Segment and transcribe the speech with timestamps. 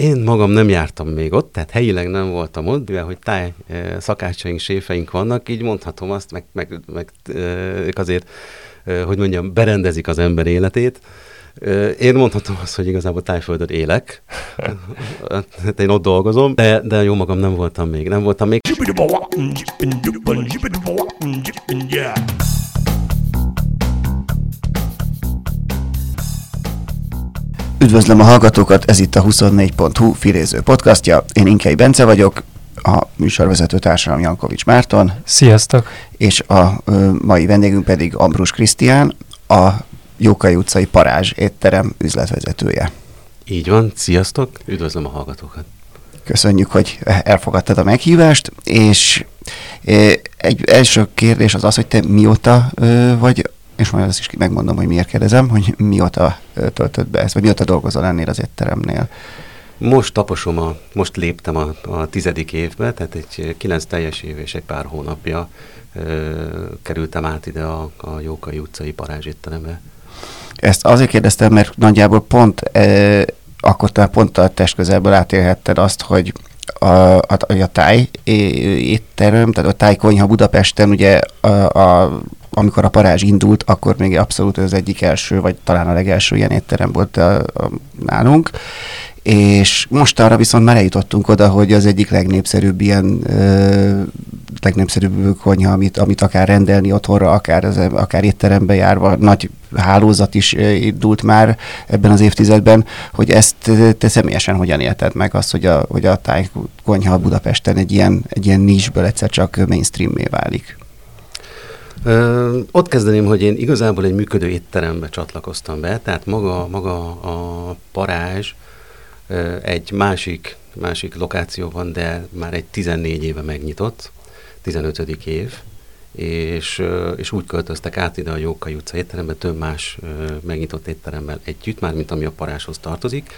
[0.00, 3.52] Én magam nem jártam még ott, tehát helyileg nem voltam ott, mivel hogy táj
[3.98, 7.08] szakácsaink, séfeink vannak, így mondhatom azt, meg, meg, meg
[7.86, 8.28] ők azért,
[9.04, 11.00] hogy mondjam, berendezik az ember életét.
[11.98, 14.22] Én mondhatom azt, hogy igazából tájföldön élek.
[15.62, 18.08] hát én ott dolgozom, de, de jó magam nem voltam még.
[18.08, 18.60] Nem voltam még.
[27.82, 31.24] Üdvözlöm a hallgatókat, ez itt a 24.hu filéző podcastja.
[31.32, 32.42] Én Inkei Bence vagyok,
[32.74, 35.12] a műsorvezető társam Jankovics Márton.
[35.24, 35.88] Sziasztok!
[36.16, 39.16] És a ö, mai vendégünk pedig Ambrus Krisztián,
[39.48, 39.68] a
[40.16, 42.92] Jókai utcai Parázs étterem üzletvezetője.
[43.44, 45.64] Így van, sziasztok, üdvözlöm a hallgatókat.
[46.24, 49.24] Köszönjük, hogy elfogadtad a meghívást, és
[50.36, 52.70] egy első kérdés az az, hogy te mióta
[53.18, 56.38] vagy és majd azt is megmondom, hogy miért kérdezem, hogy mióta
[56.72, 59.08] töltött be ezt, vagy mióta dolgozol ennél az étteremnél.
[59.78, 64.54] Most taposom, a, most léptem a, a tizedik évbe, tehát egy kilenc teljes év és
[64.54, 65.48] egy pár hónapja
[65.94, 66.32] ö,
[66.82, 69.80] kerültem át ide a, a Jókai utcai parázsétterembe.
[70.54, 73.24] Ezt azért kérdeztem, mert nagyjából pont e,
[73.58, 76.32] akkor te pont a test közelből átélhetted azt, hogy
[76.78, 83.22] a, a, a táj étterem, tehát a tájkonyha Budapesten ugye a, a amikor a parázs
[83.22, 87.38] indult, akkor még abszolút az egyik első, vagy talán a legelső ilyen étterem volt a,
[87.38, 87.70] a,
[88.06, 88.50] nálunk,
[89.22, 94.02] és most arra viszont már eljutottunk oda, hogy az egyik legnépszerűbb ilyen ö,
[94.60, 100.52] legnépszerűbb konyha, amit, amit akár rendelni otthonra, akár, az, akár étterembe járva, nagy hálózat is
[100.80, 105.84] indult már ebben az évtizedben, hogy ezt te személyesen hogyan élted meg, azt, hogy a,
[105.88, 110.79] hogy a tájkonyha Budapesten egy ilyen, egy ilyen nisből egyszer csak mainstream válik?
[112.04, 117.76] Ö, ott kezdeném, hogy én igazából egy működő étterembe csatlakoztam be, tehát maga, maga a
[117.92, 118.54] parázs
[119.26, 124.10] ö, egy másik, másik lokáció van, de már egy 14 éve megnyitott,
[124.62, 124.98] 15.
[125.24, 125.54] év,
[126.12, 126.82] és,
[127.16, 129.98] és úgy költöztek át ide a Jókai utca étterembe, több más
[130.40, 133.32] megnyitott étteremmel együtt, már mint ami a paráshoz tartozik.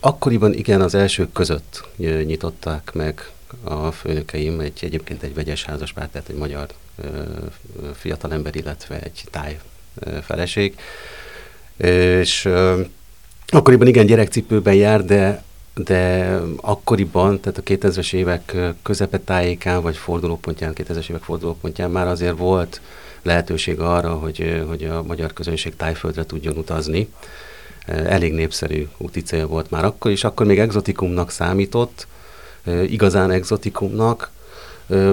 [0.00, 1.84] Akkoriban igen, az elsők között
[2.24, 3.30] nyitották meg
[3.62, 6.66] a főnökeim, egy, egyébként egy vegyes házaspár, tehát egy magyar
[7.94, 9.60] fiatalember, illetve egy táj
[10.22, 10.76] feleség.
[11.76, 12.48] És
[13.46, 15.42] akkoriban igen gyerekcipőben jár, de
[15.74, 22.80] de akkoriban, tehát a 2000-es évek közepetájékán, vagy fordulópontján, 2000-es évek fordulópontján már azért volt
[23.22, 27.08] lehetőség arra, hogy, hogy a magyar közönség tájföldre tudjon utazni.
[27.86, 32.06] Elég népszerű úti cél volt már akkor, és akkor még exotikumnak számított,
[32.86, 34.30] igazán exotikumnak,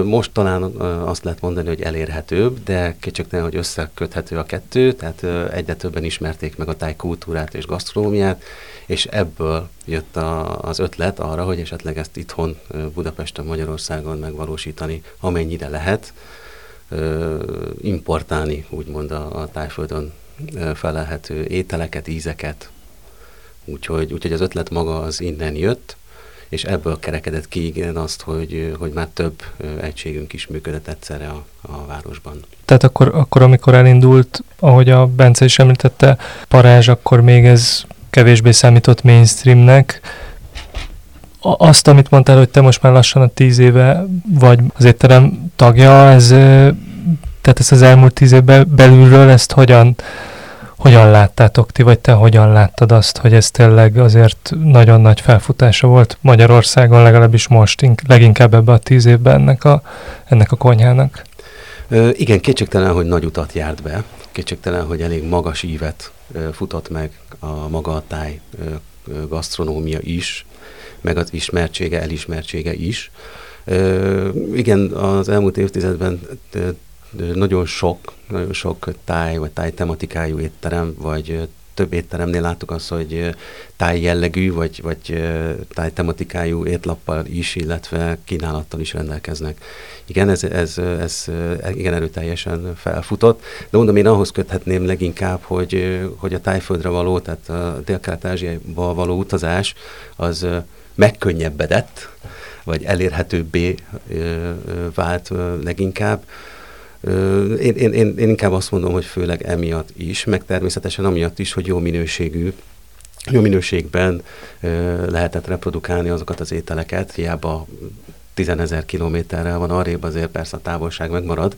[0.04, 5.74] most talán azt lehet mondani, hogy elérhetőbb, de kétségtelen, hogy összeköthető a kettő, tehát egyre
[5.74, 8.42] többen ismerték meg a tájkultúrát és gasztronómiát,
[8.86, 12.58] és ebből jött a, az ötlet arra, hogy esetleg ezt itthon
[12.94, 16.12] Budapesten, Magyarországon megvalósítani, amennyire lehet,
[17.80, 20.12] importálni úgymond a, a tájföldön
[20.74, 22.70] felelhető ételeket, ízeket.
[23.64, 25.96] Úgyhogy, úgyhogy az ötlet maga az innen jött,
[26.52, 29.42] és ebből kerekedett ki igen azt, hogy, hogy már több
[29.80, 32.40] egységünk is működött egyszerre a, a városban.
[32.64, 36.16] Tehát akkor, akkor, amikor elindult, ahogy a Bence is említette,
[36.48, 40.00] parázs, akkor még ez kevésbé számított mainstreamnek.
[41.40, 44.06] Azt, amit mondtál, hogy te most már lassan a tíz éve
[44.38, 46.28] vagy az étterem tagja, ez,
[47.40, 49.96] tehát ezt az elmúlt tíz évben belülről ezt hogyan
[50.82, 55.86] hogyan láttátok ti, vagy te hogyan láttad azt, hogy ez tényleg azért nagyon nagy felfutása
[55.86, 59.82] volt Magyarországon, legalábbis most, leginkább ebbe a tíz évben ennek a,
[60.24, 61.22] ennek a konyhának?
[61.88, 66.90] Ö, igen, kétségtelen, hogy nagy utat járt be, kétségtelen, hogy elég magas ívet ö, futott
[66.90, 70.46] meg a maga a táj ö, gasztronómia is,
[71.00, 73.10] meg az ismertsége, elismertsége is.
[73.64, 76.20] Ö, igen, az elmúlt évtizedben
[77.34, 83.34] nagyon sok, nagyon sok táj vagy táj tematikájú étterem, vagy több étteremnél láttuk azt, hogy
[83.76, 85.30] táj jellegű, vagy, vagy
[85.74, 89.64] táj tematikájú étlappal is, illetve kínálattal is rendelkeznek.
[90.04, 91.24] Igen, ez, ez, ez
[91.74, 93.40] igen erőteljesen felfutott,
[93.70, 99.18] de mondom, én ahhoz köthetném leginkább, hogy, hogy a tájföldre való, tehát a Dél-Kelet-Ázsiába való
[99.18, 99.74] utazás
[100.16, 100.46] az
[100.94, 102.08] megkönnyebbedett,
[102.64, 103.74] vagy elérhetőbbé
[104.94, 105.30] vált
[105.62, 106.24] leginkább,
[107.60, 111.52] én, én, én, én inkább azt mondom, hogy főleg emiatt is, meg természetesen amiatt is,
[111.52, 112.52] hogy jó minőségű
[113.30, 114.22] jó minőségben
[115.08, 117.66] lehetett reprodukálni azokat az ételeket, hiába
[118.34, 121.56] 10 ezer kilométerrel van arrébb, azért persze a távolság megmarad,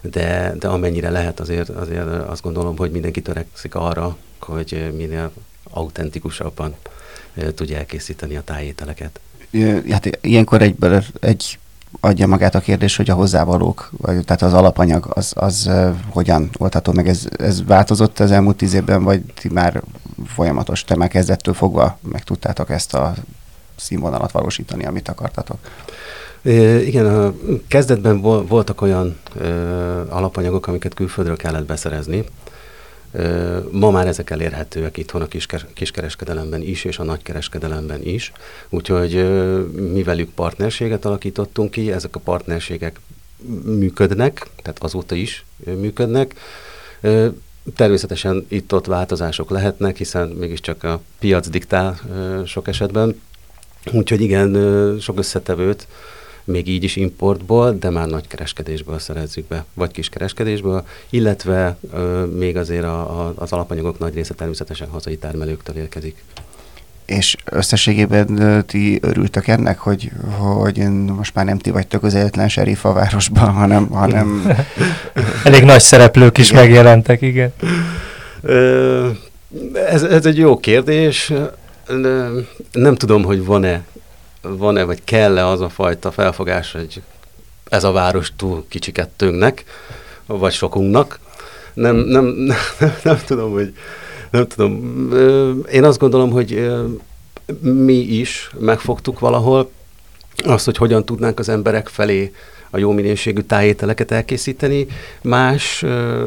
[0.00, 5.32] de, de amennyire lehet, azért, azért azt gondolom, hogy mindenki törekszik arra, hogy minél
[5.70, 6.74] autentikusabban
[7.54, 9.20] tudja elkészíteni a tájételeket.
[9.90, 11.58] Hát ilyenkor egyből egy
[12.04, 15.70] adja magát a kérdés, hogy a hozzávalók, vagy, tehát az alapanyag, az, az
[16.10, 17.08] hogyan oldható meg.
[17.08, 19.82] Ez, ez változott az elmúlt tíz évben, vagy ti már
[20.26, 23.14] folyamatos, te már kezdettől fogva meg tudtátok ezt a
[23.76, 25.58] színvonalat valósítani, amit akartatok?
[26.84, 27.34] igen, a
[27.68, 29.48] kezdetben voltak olyan ö,
[30.08, 32.24] alapanyagok, amiket külföldről kellett beszerezni.
[33.70, 38.32] Ma már ezek elérhetőek itthon a kisker, kiskereskedelemben is, és a nagykereskedelemben is.
[38.68, 39.12] Úgyhogy
[39.92, 43.00] mi velük partnerséget alakítottunk ki, ezek a partnerségek
[43.64, 46.34] működnek, tehát azóta is működnek.
[47.76, 52.00] Természetesen itt-ott változások lehetnek, hiszen mégiscsak a piac diktál
[52.46, 53.20] sok esetben.
[53.92, 55.86] Úgyhogy igen, sok összetevőt
[56.44, 62.24] még így is importból, de már nagy kereskedésből szerezzük be, vagy kis kereskedésből, illetve ö,
[62.24, 66.22] még azért a, a, az alapanyagok nagy része természetesen hazai termelőktől érkezik.
[67.06, 72.84] És összességében ti örültek ennek, hogy, hogy most már nem ti vagytok az egyetlen serif
[72.84, 73.88] a városban, hanem...
[73.88, 74.46] hanem...
[75.44, 76.62] Elég nagy szereplők is igen.
[76.62, 77.52] megjelentek, igen.
[79.88, 81.32] Ez, ez egy jó kérdés.
[82.72, 83.82] Nem tudom, hogy van-e
[84.48, 87.02] van-e, vagy kell-e az a fajta felfogás, hogy
[87.68, 89.64] ez a város túl kicsikettőnknek,
[90.26, 91.18] vagy sokunknak.
[91.74, 92.24] Nem, nem,
[92.78, 93.74] nem, nem tudom, hogy
[94.30, 95.10] nem tudom.
[95.72, 96.70] Én azt gondolom, hogy
[97.60, 99.70] mi is megfogtuk valahol
[100.44, 102.32] azt, hogy hogyan tudnánk az emberek felé
[102.70, 104.86] a jó minőségű tájételeket elkészíteni.
[105.22, 106.26] Más ö,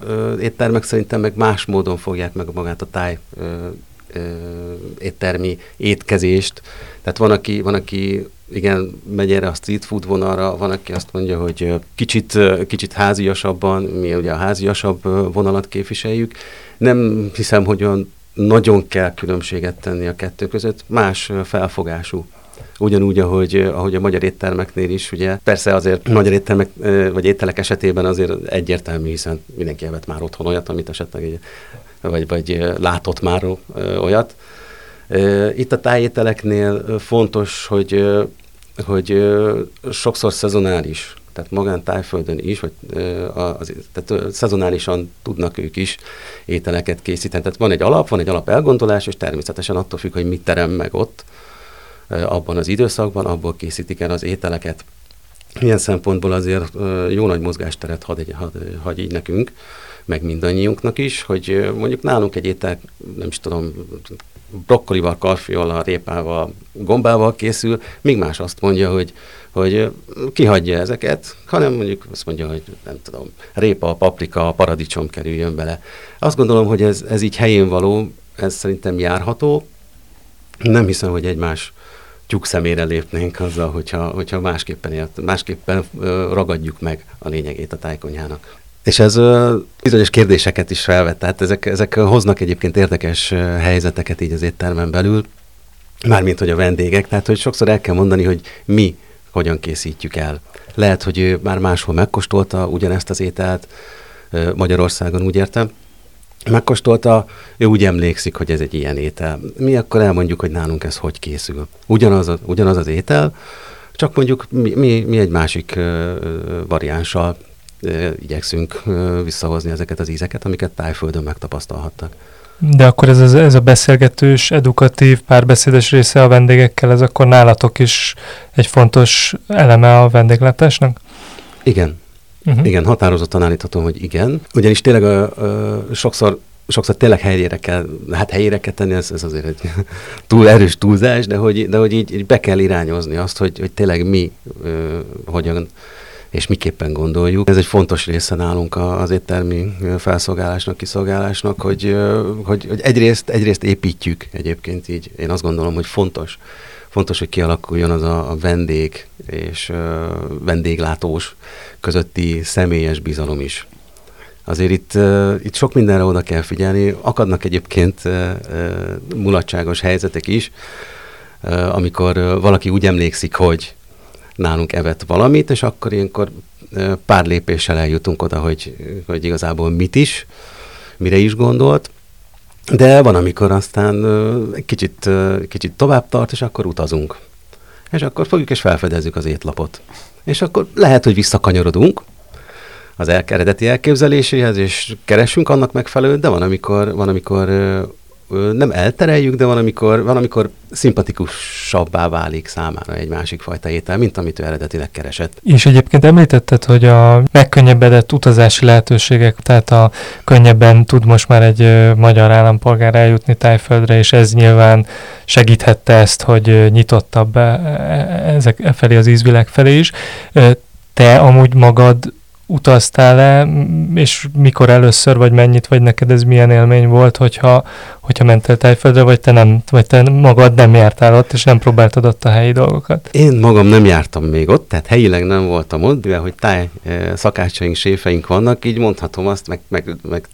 [0.00, 3.68] ö, éttermek szerintem meg más módon fogják meg magát a táj ö,
[4.98, 6.62] éttermi étkezést
[7.06, 11.08] tehát van, aki, van, aki igen, megy erre a street food vonalra, van, aki azt
[11.12, 15.02] mondja, hogy kicsit, kicsit háziasabban, mi ugye a háziasabb
[15.32, 16.34] vonalat képviseljük.
[16.76, 22.26] Nem hiszem, hogy olyan nagyon kell különbséget tenni a kettő között, más felfogású.
[22.78, 26.68] Ugyanúgy, ahogy, ahogy a magyar éttermeknél is, ugye persze azért magyar éttermek
[27.12, 31.38] vagy ételek esetében azért egyértelmű, hiszen mindenki evett már otthon olyat, amit esetleg
[32.10, 33.44] vagy, vagy látott már
[33.98, 34.34] olyat,
[35.56, 38.04] itt a tájételeknél fontos, hogy,
[38.84, 39.34] hogy
[39.90, 42.72] sokszor szezonális, tehát magán tájföldön is, vagy
[43.34, 45.96] az, tehát szezonálisan tudnak ők is
[46.44, 47.42] ételeket készíteni.
[47.42, 50.70] Tehát van egy alap, van egy alap elgondolás, és természetesen attól függ, hogy mit terem
[50.70, 51.24] meg ott,
[52.08, 54.84] abban az időszakban, abból készítik el az ételeket.
[55.60, 56.72] Ilyen szempontból azért
[57.10, 59.52] jó nagy mozgásteret hagy, hagy, hagy így nekünk,
[60.06, 62.80] meg mindannyiunknak is, hogy mondjuk nálunk egy étel,
[63.16, 63.72] nem is tudom,
[64.66, 69.12] brokkolival, karfiollal, répával, gombával készül, míg más azt mondja, hogy,
[69.50, 69.90] hogy
[70.32, 75.82] kihagyja ezeket, hanem mondjuk azt mondja, hogy nem tudom, répa, paprika, paradicsom kerüljön bele.
[76.18, 79.66] Azt gondolom, hogy ez, ez így helyén való, ez szerintem járható.
[80.58, 81.72] Nem hiszem, hogy egymás
[82.26, 85.84] tyúk szemére lépnénk azzal, hogyha, hogyha másképpen, élt, másképpen
[86.32, 88.56] ragadjuk meg a lényegét a tájkonyhának.
[88.86, 89.20] És ez
[89.82, 93.28] bizonyos kérdéseket is felvet, tehát ezek, ezek hoznak egyébként érdekes
[93.58, 95.24] helyzeteket így az éttermen belül,
[96.06, 98.96] mármint, hogy a vendégek, tehát hogy sokszor el kell mondani, hogy mi
[99.30, 100.40] hogyan készítjük el.
[100.74, 103.68] Lehet, hogy ő már máshol megkóstolta ugyanezt az ételt,
[104.54, 105.70] Magyarországon úgy értem,
[106.50, 109.40] megkóstolta, ő úgy emlékszik, hogy ez egy ilyen étel.
[109.56, 111.66] Mi akkor elmondjuk, hogy nálunk ez hogy készül.
[111.86, 113.34] Ugyanaz, a, ugyanaz az étel,
[113.92, 116.12] csak mondjuk mi, mi, mi egy másik uh,
[116.68, 117.36] variánssal
[118.20, 118.82] igyekszünk
[119.24, 122.12] visszahozni ezeket az ízeket, amiket tájföldön megtapasztalhattak.
[122.58, 128.14] De akkor ez, ez a beszélgetős, edukatív, párbeszédes része a vendégekkel, ez akkor nálatok is
[128.54, 131.00] egy fontos eleme a vendéglátásnak?
[131.62, 132.00] Igen.
[132.44, 132.66] Uh-huh.
[132.66, 134.40] Igen, határozottan állíthatom, hogy igen.
[134.54, 136.38] Ugyanis tényleg a, a, sokszor
[136.68, 139.60] sokszor tényleg helyére kell, hát helyére kell tenni, ez, ez azért egy
[140.26, 143.70] túl erős túlzás, de hogy, de hogy így, így be kell irányozni azt, hogy, hogy
[143.70, 145.68] tényleg mi ö, hogyan
[146.36, 147.48] és miképpen gondoljuk.
[147.48, 151.96] Ez egy fontos része nálunk az éttermi felszolgálásnak, kiszolgálásnak, hogy,
[152.42, 155.10] hogy, hogy egyrészt, egyrészt építjük egyébként így.
[155.18, 156.38] Én azt gondolom, hogy fontos,
[156.88, 159.76] fontos, hogy kialakuljon az a, a vendég és uh,
[160.40, 161.34] vendéglátós
[161.80, 163.66] közötti személyes bizalom is.
[164.44, 166.96] Azért itt, uh, itt sok mindenre oda kell figyelni.
[167.00, 168.30] Akadnak egyébként uh,
[169.14, 170.50] mulatságos helyzetek is,
[171.72, 173.75] amikor valaki úgy emlékszik, hogy
[174.36, 176.30] nálunk evett valamit, és akkor ilyenkor
[177.06, 178.76] pár lépéssel eljutunk oda, hogy,
[179.06, 180.26] hogy igazából mit is,
[180.96, 181.90] mire is gondolt,
[182.72, 184.04] de van, amikor aztán
[184.66, 185.10] kicsit,
[185.48, 187.16] kicsit tovább tart, és akkor utazunk.
[187.90, 189.80] És akkor fogjuk és felfedezzük az étlapot.
[190.24, 192.02] És akkor lehet, hogy visszakanyarodunk
[192.96, 197.48] az eredeti elképzeléséhez, és keresünk annak megfelelőt, de van, amikor, van, amikor
[198.52, 204.16] nem eltereljük, de van amikor, van, amikor szimpatikusabbá válik számára egy másik fajta étel, mint
[204.16, 205.40] amit ő eredetileg keresett.
[205.42, 209.90] És egyébként említetted, hogy a megkönnyebbedett utazási lehetőségek, tehát a
[210.24, 214.86] könnyebben tud most már egy magyar állampolgár eljutni Tájföldre, és ez nyilván
[215.24, 219.92] segíthette ezt, hogy nyitottabb e, e, ezek e felé az ízvilág felé is.
[220.94, 222.12] Te amúgy magad
[222.46, 223.48] utaztál-e,
[223.94, 227.64] és mikor először, vagy mennyit, vagy neked ez milyen élmény volt, hogyha,
[228.00, 232.06] hogyha mentél Tájföldre, vagy te, nem, vagy te magad nem jártál ott, és nem próbáltad
[232.06, 233.08] ott a helyi dolgokat?
[233.12, 236.68] Én magam nem jártam még ott, tehát helyileg nem voltam ott, mivel hogy táj
[237.14, 240.24] szakácsaink, séfeink vannak, így mondhatom azt, meg, meg, meg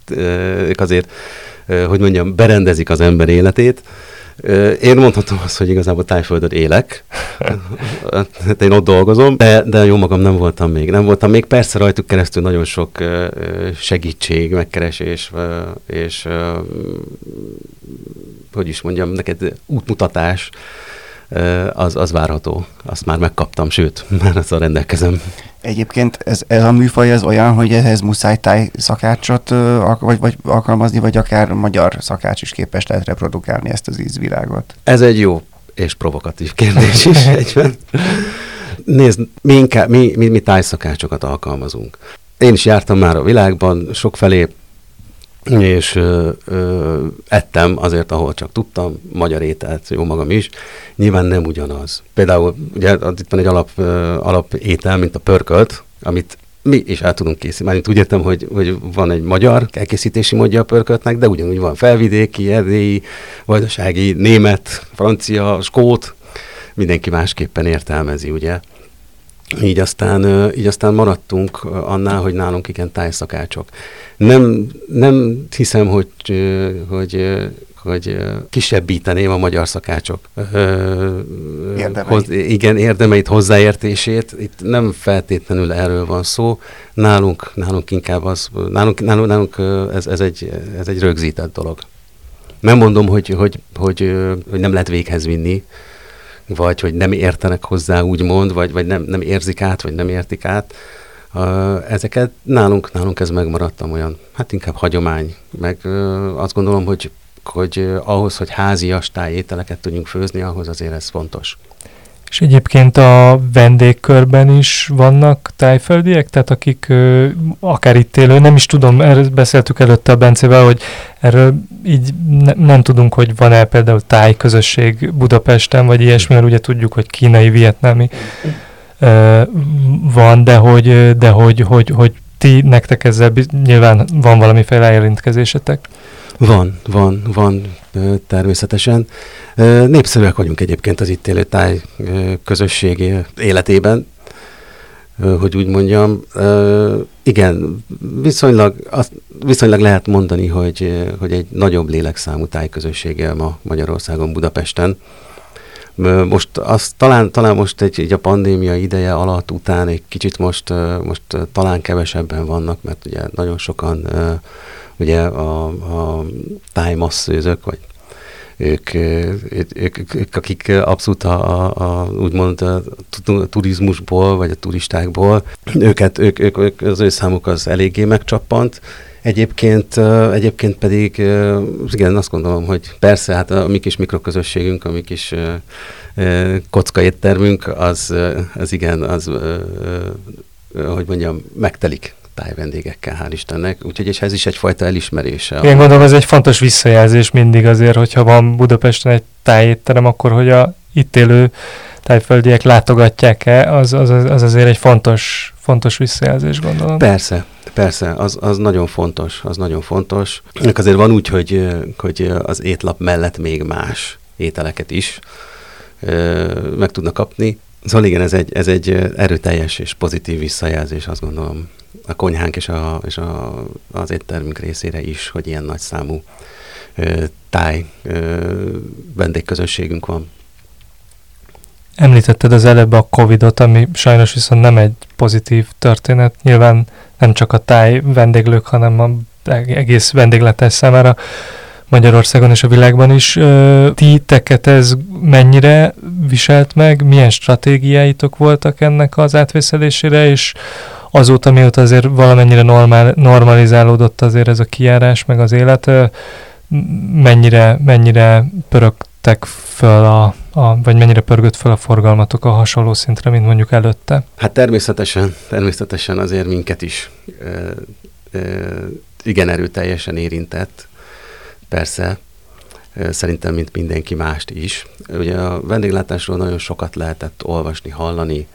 [0.69, 1.11] ők azért,
[1.87, 3.83] hogy mondjam, berendezik az ember életét,
[4.83, 7.05] én mondhatom azt, hogy igazából tájföldön élek,
[8.45, 10.91] hát én ott dolgozom, de, de jó magam nem voltam még.
[10.91, 12.99] Nem voltam még, persze rajtuk keresztül nagyon sok
[13.77, 15.33] segítség, megkeresés,
[15.87, 16.29] és
[18.53, 20.51] hogy is mondjam, neked útmutatás,
[21.73, 22.67] az, az várható.
[22.85, 25.23] Azt már megkaptam, sőt, már az a rendelkezem.
[25.62, 29.49] Egyébként ez, ez a műfaj ez olyan, hogy ehhez muszáj táj szakácsot
[30.00, 34.75] vagy, vagy alkalmazni, vagy akár magyar szakács is képes lehet reprodukálni ezt az ízvilágot?
[34.85, 35.42] Ez egy jó
[35.75, 37.75] és provokatív kérdés is egyben.
[38.85, 41.99] Nézd, mi, inkább, mi, mi, mi tájszakácsokat alkalmazunk.
[42.38, 44.49] Én is jártam már a világban, sokfelé
[45.45, 50.49] és ö, ö, ettem azért, ahol csak tudtam, magyar ételt, jó magam is,
[50.97, 52.03] nyilván nem ugyanaz.
[52.15, 57.01] Például ugye itt van egy alap, ö, alap étel, mint a pörkölt, amit mi is
[57.01, 57.65] el tudunk készíteni.
[57.65, 61.75] Mármint úgy értem, hogy, hogy van egy magyar elkészítési módja a pörköltnek, de ugyanúgy van
[61.75, 63.03] felvidéki, erdélyi,
[63.45, 66.15] vajdasági, német, francia, skót,
[66.75, 68.61] mindenki másképpen értelmezi, ugye.
[69.61, 73.69] Így aztán, így aztán maradtunk annál, hogy nálunk igen tájszakácsok.
[74.17, 76.09] Nem, nem hiszem, hogy,
[76.89, 77.39] hogy,
[77.83, 78.17] hogy
[78.51, 80.21] kisebbíteném a magyar szakácsok
[81.77, 82.07] érdemeit.
[82.07, 84.37] Hoz, igen, érdemeit, hozzáértését.
[84.39, 86.61] Itt nem feltétlenül erről van szó.
[86.95, 89.57] Nálunk, nálunk inkább az, nálunk, nálunk, nálunk
[89.95, 91.79] ez, ez, egy, ez egy rögzített dolog.
[92.61, 94.15] Nem mondom, hogy, hogy, hogy,
[94.51, 95.63] hogy nem lehet véghez vinni,
[96.55, 100.45] vagy hogy nem értenek hozzá, úgymond, vagy, vagy nem, nem érzik át, vagy nem értik
[100.45, 100.75] át.
[101.89, 105.87] Ezeket nálunk, nálunk ez megmaradtam olyan, hát inkább hagyomány, meg
[106.37, 107.11] azt gondolom, hogy,
[107.45, 111.59] hogy ahhoz, hogy házias tájételeket tudjunk főzni, ahhoz azért ez fontos.
[112.33, 117.27] És egyébként a vendégkörben is vannak tájföldiek, tehát akik ö,
[117.61, 120.81] akár itt élő, nem is tudom, erről beszéltük előtte a Bencével, hogy
[121.21, 126.93] erről így ne, nem tudunk, hogy van-e például tájközösség Budapesten, vagy ilyesmi, mert ugye tudjuk,
[126.93, 128.09] hogy kínai, vietnámi
[130.12, 133.33] van, de hogy, de hogy, hogy, hogy ti, nektek ezzel
[133.65, 135.89] nyilván van valamiféle jelentkezésetek.
[136.47, 137.77] Van, van, van
[138.27, 139.07] természetesen.
[139.87, 141.83] Népszerűek vagyunk egyébként az itt élő táj
[142.45, 144.07] közösség életében,
[145.41, 146.23] hogy úgy mondjam.
[147.23, 147.85] Igen,
[148.23, 148.75] viszonylag,
[149.45, 154.99] viszonylag lehet mondani, hogy, hogy egy nagyobb lélekszámú tájközössége ma Magyarországon, Budapesten.
[156.29, 160.73] Most azt, talán, talán most egy, egy a pandémia ideje alatt, után egy kicsit most,
[161.05, 161.23] most
[161.53, 164.09] talán kevesebben vannak, mert ugye nagyon sokan
[164.97, 166.25] ugye a, a
[166.73, 167.79] tájmasszőzök, vagy
[168.57, 172.83] ők, ők, ők, akik abszolút a, a, a úgymond a
[173.51, 175.45] turizmusból, vagy a turistákból,
[175.75, 178.81] őket, ők, ők, ők, az ő számuk az eléggé megcsappant.
[179.23, 179.99] Egyébként,
[180.33, 181.17] egyébként pedig,
[181.91, 185.35] igen, azt gondolom, hogy persze, hát a mi kis mikroközösségünk, a mi kis
[186.71, 188.15] kocka éttermünk, az,
[188.55, 189.31] az igen, az,
[190.87, 193.85] hogy mondjam, megtelik tájvendégekkel, hál' Istennek.
[193.85, 195.61] Úgyhogy és ez is egyfajta elismerése.
[195.61, 200.51] Én gondolom, ez egy fontos visszajelzés mindig azért, hogyha van Budapesten egy tájétterem, akkor hogy
[200.51, 201.51] a itt élő
[202.03, 206.99] tájföldiek látogatják-e, az, az, az azért egy fontos, fontos visszajelzés, gondolom.
[206.99, 210.43] Persze, persze, az, az nagyon fontos, az nagyon fontos.
[210.73, 215.19] Azért van úgy, hogy, hogy az étlap mellett még más ételeket is
[216.77, 217.59] meg tudnak kapni.
[217.85, 221.69] Szóval igen, ez egy, ez egy erőteljes és pozitív visszajelzés, azt gondolom
[222.07, 223.62] a konyhánk és, a, és a,
[223.93, 226.23] az éttermünk részére is, hogy ilyen nagy számú
[226.95, 228.37] ö, táj ö,
[229.15, 230.31] vendégközösségünk van.
[231.95, 236.35] Említetted az előbb a Covid-ot, ami sajnos viszont nem egy pozitív történet.
[236.43, 236.87] Nyilván
[237.19, 239.11] nem csak a táj vendéglők, hanem a
[239.67, 241.17] egész vendégletes számára
[241.93, 243.39] Magyarországon és a világban is.
[243.95, 245.95] Ti teket ez mennyire
[246.29, 247.05] viselt meg?
[247.05, 250.55] Milyen stratégiáitok voltak ennek az átvészelésére, és
[251.11, 255.91] azóta, mióta azért valamennyire normál, normalizálódott azért ez a kiárás, meg az élet,
[257.23, 259.45] mennyire, mennyire pörögtek
[259.75, 264.25] föl a, a, vagy mennyire pörgött föl a forgalmatok a hasonló szintre, mint mondjuk előtte?
[264.37, 267.71] Hát természetesen, természetesen azért minket is ö,
[268.31, 268.41] ö,
[269.23, 270.89] igen erőteljesen érintett,
[271.73, 272.19] persze,
[273.11, 274.87] szerintem, mint mindenki mást is.
[275.09, 278.47] Ugye a vendéglátásról nagyon sokat lehetett olvasni, hallani,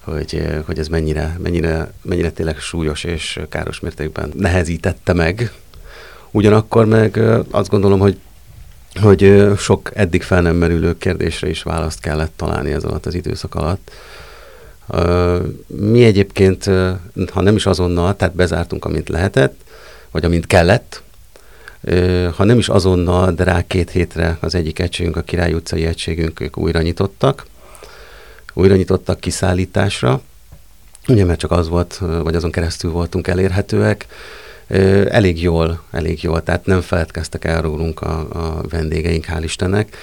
[0.00, 5.52] hogy, hogy ez mennyire, mennyire, mennyire tényleg súlyos és káros mértékben nehezítette meg.
[6.30, 8.18] Ugyanakkor meg azt gondolom, hogy
[9.00, 13.54] hogy sok eddig fel nem merülő kérdésre is választ kellett találni ez alatt az időszak
[13.54, 13.90] alatt.
[15.66, 16.70] Mi egyébként,
[17.32, 19.60] ha nem is azonnal, tehát bezártunk, amint lehetett,
[20.10, 21.02] vagy amint kellett,
[22.36, 26.40] ha nem is azonnal, de rá két hétre az egyik egységünk, a Király utcai egységünk,
[26.40, 27.46] ők újra nyitottak,
[28.54, 30.20] újra nyitottak kiszállításra,
[31.08, 34.06] ugye mert csak az volt, vagy azon keresztül voltunk elérhetőek,
[35.08, 39.96] elég jól, elég jól, tehát nem feledkeztek el rólunk a, a vendégeink, hál' Istennek.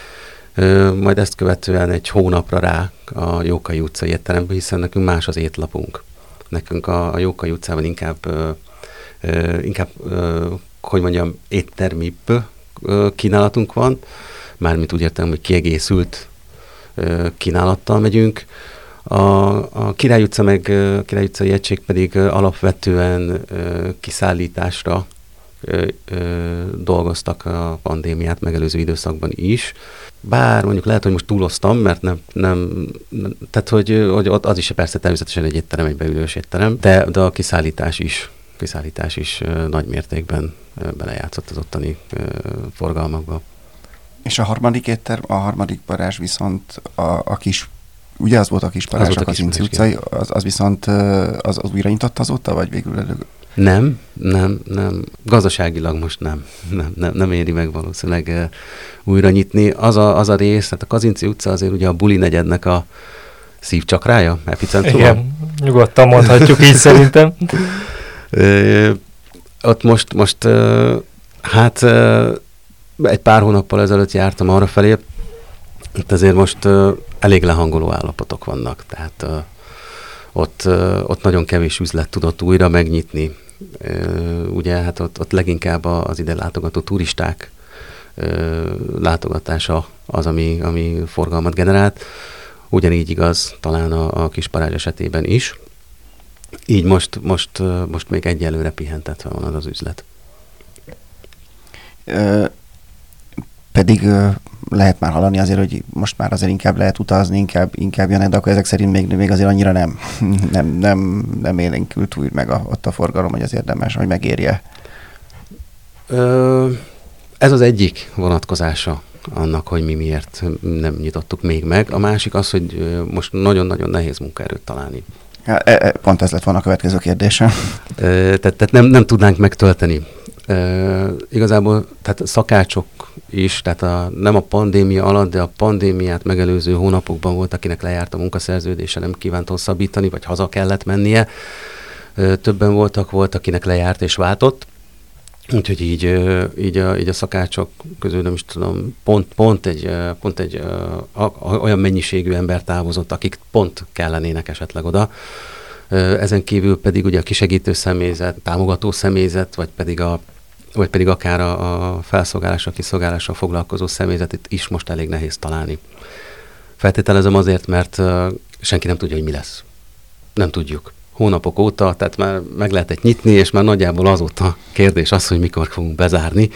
[0.96, 6.04] Majd ezt követően egy hónapra rá a Jókai utcai étterembe, hiszen nekünk más az étlapunk.
[6.50, 8.18] Nekünk a, a Jókai utcában inkább,
[9.62, 9.90] inkább
[10.82, 12.44] hogy mondjam, éttermibb
[13.16, 14.00] kínálatunk van,
[14.58, 16.28] mármint úgy értem, hogy kiegészült
[17.38, 18.46] kínálattal megyünk.
[19.04, 19.18] A,
[19.88, 20.70] a Király utca meg
[21.00, 23.42] a Király utcai egység pedig alapvetően
[24.00, 25.08] kiszállításra
[26.76, 29.74] dolgoztak a pandémiát megelőző időszakban is.
[30.22, 32.88] Bár mondjuk lehet, hogy most túloztam, mert nem, nem
[33.50, 37.32] tehát hogy, hogy az is persze természetesen egy étterem, egy beülős étterem, de, de a
[37.32, 40.54] kiszállítás is, kiszállítás is nagy mértékben
[40.98, 41.98] belejátszott az ottani
[42.74, 43.42] forgalmakba.
[44.24, 47.70] És a harmadik étterm, a harmadik parázs viszont a, a kis
[48.22, 50.86] Ugye az volt a kis parázs, az, az Inci utcai, az, az viszont
[51.42, 53.16] az, az újra nyitott azóta, vagy végül elő?
[53.54, 55.04] Nem, nem, nem.
[55.24, 56.46] Gazdaságilag most nem.
[56.70, 58.44] Nem, nem, nem éri meg valószínűleg uh,
[59.04, 59.70] újra nyitni.
[59.70, 62.86] Az a, az a rész, hát a Kazinci utca azért ugye a Buli negyednek a
[63.60, 65.00] szívcsakrája, epicentrum.
[65.00, 67.34] Igen, nyugodtan mondhatjuk így szerintem.
[69.62, 70.48] Ott most, most
[71.42, 71.84] hát
[73.04, 74.98] egy pár hónappal ezelőtt jártam arra felé,
[75.96, 76.58] itt azért most
[77.20, 79.46] elég lehangoló állapotok vannak, tehát
[80.32, 80.64] ott,
[81.04, 83.36] ott nagyon kevés üzlet tudott újra megnyitni.
[84.50, 87.52] Ugye hát ott, ott leginkább az ide látogató turisták
[89.00, 92.04] látogatása az, ami, ami forgalmat generált.
[92.70, 95.60] Ugyanígy igaz talán a, a Kisparázs esetében is.
[96.66, 97.50] Így most, most,
[97.88, 100.04] most még egyelőre pihentetve van az az üzlet.
[103.72, 104.02] Pedig
[104.70, 108.38] lehet már hallani azért, hogy most már azért inkább lehet utazni, inkább, inkább jönnek, de
[108.38, 110.00] akkor ezek szerint még, még azért annyira nem,
[110.52, 111.00] nem, nem,
[111.42, 114.62] nem élénkült úgy meg a, ott a forgalom, hogy az érdemes, hogy megérje.
[116.08, 116.72] Ö,
[117.38, 119.02] ez az egyik vonatkozása
[119.34, 121.92] annak, hogy mi miért nem nyitottuk még meg.
[121.92, 125.04] A másik az, hogy most nagyon-nagyon nehéz munkaerőt találni.
[125.50, 127.52] E, e, pont ez lett volna a következő kérdése.
[127.96, 130.06] Tehát, tehát nem, nem tudnánk megtölteni
[131.30, 132.86] igazából tehát szakácsok
[133.30, 138.14] is, tehát a, nem a pandémia alatt, de a pandémiát megelőző hónapokban volt, akinek lejárt
[138.14, 141.28] a munkaszerződése, nem kívánt hosszabbítani, vagy haza kellett mennie.
[142.42, 144.68] Többen voltak, volt, akinek lejárt és váltott.
[145.54, 146.04] Úgyhogy így,
[146.58, 150.62] így, a, így a szakácsok közül nem is tudom, pont, pont egy, pont egy
[151.62, 155.12] olyan mennyiségű ember távozott, akik pont kellenének esetleg oda.
[155.90, 160.20] Ezen kívül pedig ugye a kisegítő személyzet, támogató személyzet, vagy pedig a
[160.74, 165.78] vagy pedig akár a, a felszolgálásra, kiszolgálásra foglalkozó személyzetet is most elég nehéz találni.
[166.76, 168.02] Feltételezem azért, mert
[168.60, 169.64] senki nem tudja, hogy mi lesz.
[170.34, 170.94] Nem tudjuk.
[171.20, 175.68] Hónapok óta, tehát már meg lehetett nyitni, és már nagyjából azóta kérdés az, hogy mikor
[175.68, 176.50] fogunk bezárni.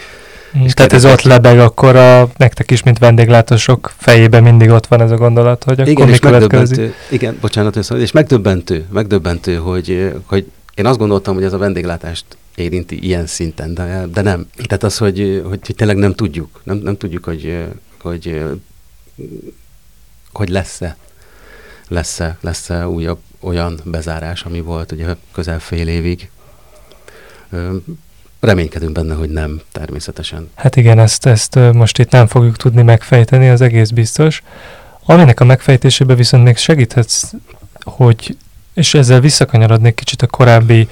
[0.64, 5.00] És tehát ez ott lebeg, akkor a, nektek is, mint vendéglátósok fejében mindig ott van
[5.00, 6.94] ez a gondolat, hogy akkor igen, mi következik.
[7.10, 12.24] Igen, bocsánat, és megdöbbentő, megdöbbentő, hogy, hogy én azt gondoltam, hogy ez a vendéglátást
[12.54, 14.46] érinti ilyen szinten, de, de nem.
[14.56, 17.64] Tehát az, hogy, hogy, hogy tényleg nem tudjuk, nem, nem tudjuk, hogy,
[18.02, 18.42] hogy,
[20.32, 20.96] hogy lesz-e,
[21.94, 26.30] lesz-e, lesz-e újabb olyan bezárás, ami volt ugye közel fél évig.
[28.40, 30.50] Reménykedünk benne, hogy nem, természetesen.
[30.54, 34.42] Hát igen, ezt, ezt most itt nem fogjuk tudni megfejteni, az egész biztos.
[35.06, 37.32] Aminek a megfejtésébe viszont még segíthetsz,
[37.84, 38.36] hogy,
[38.74, 40.88] és ezzel visszakanyarodnék kicsit a korábbi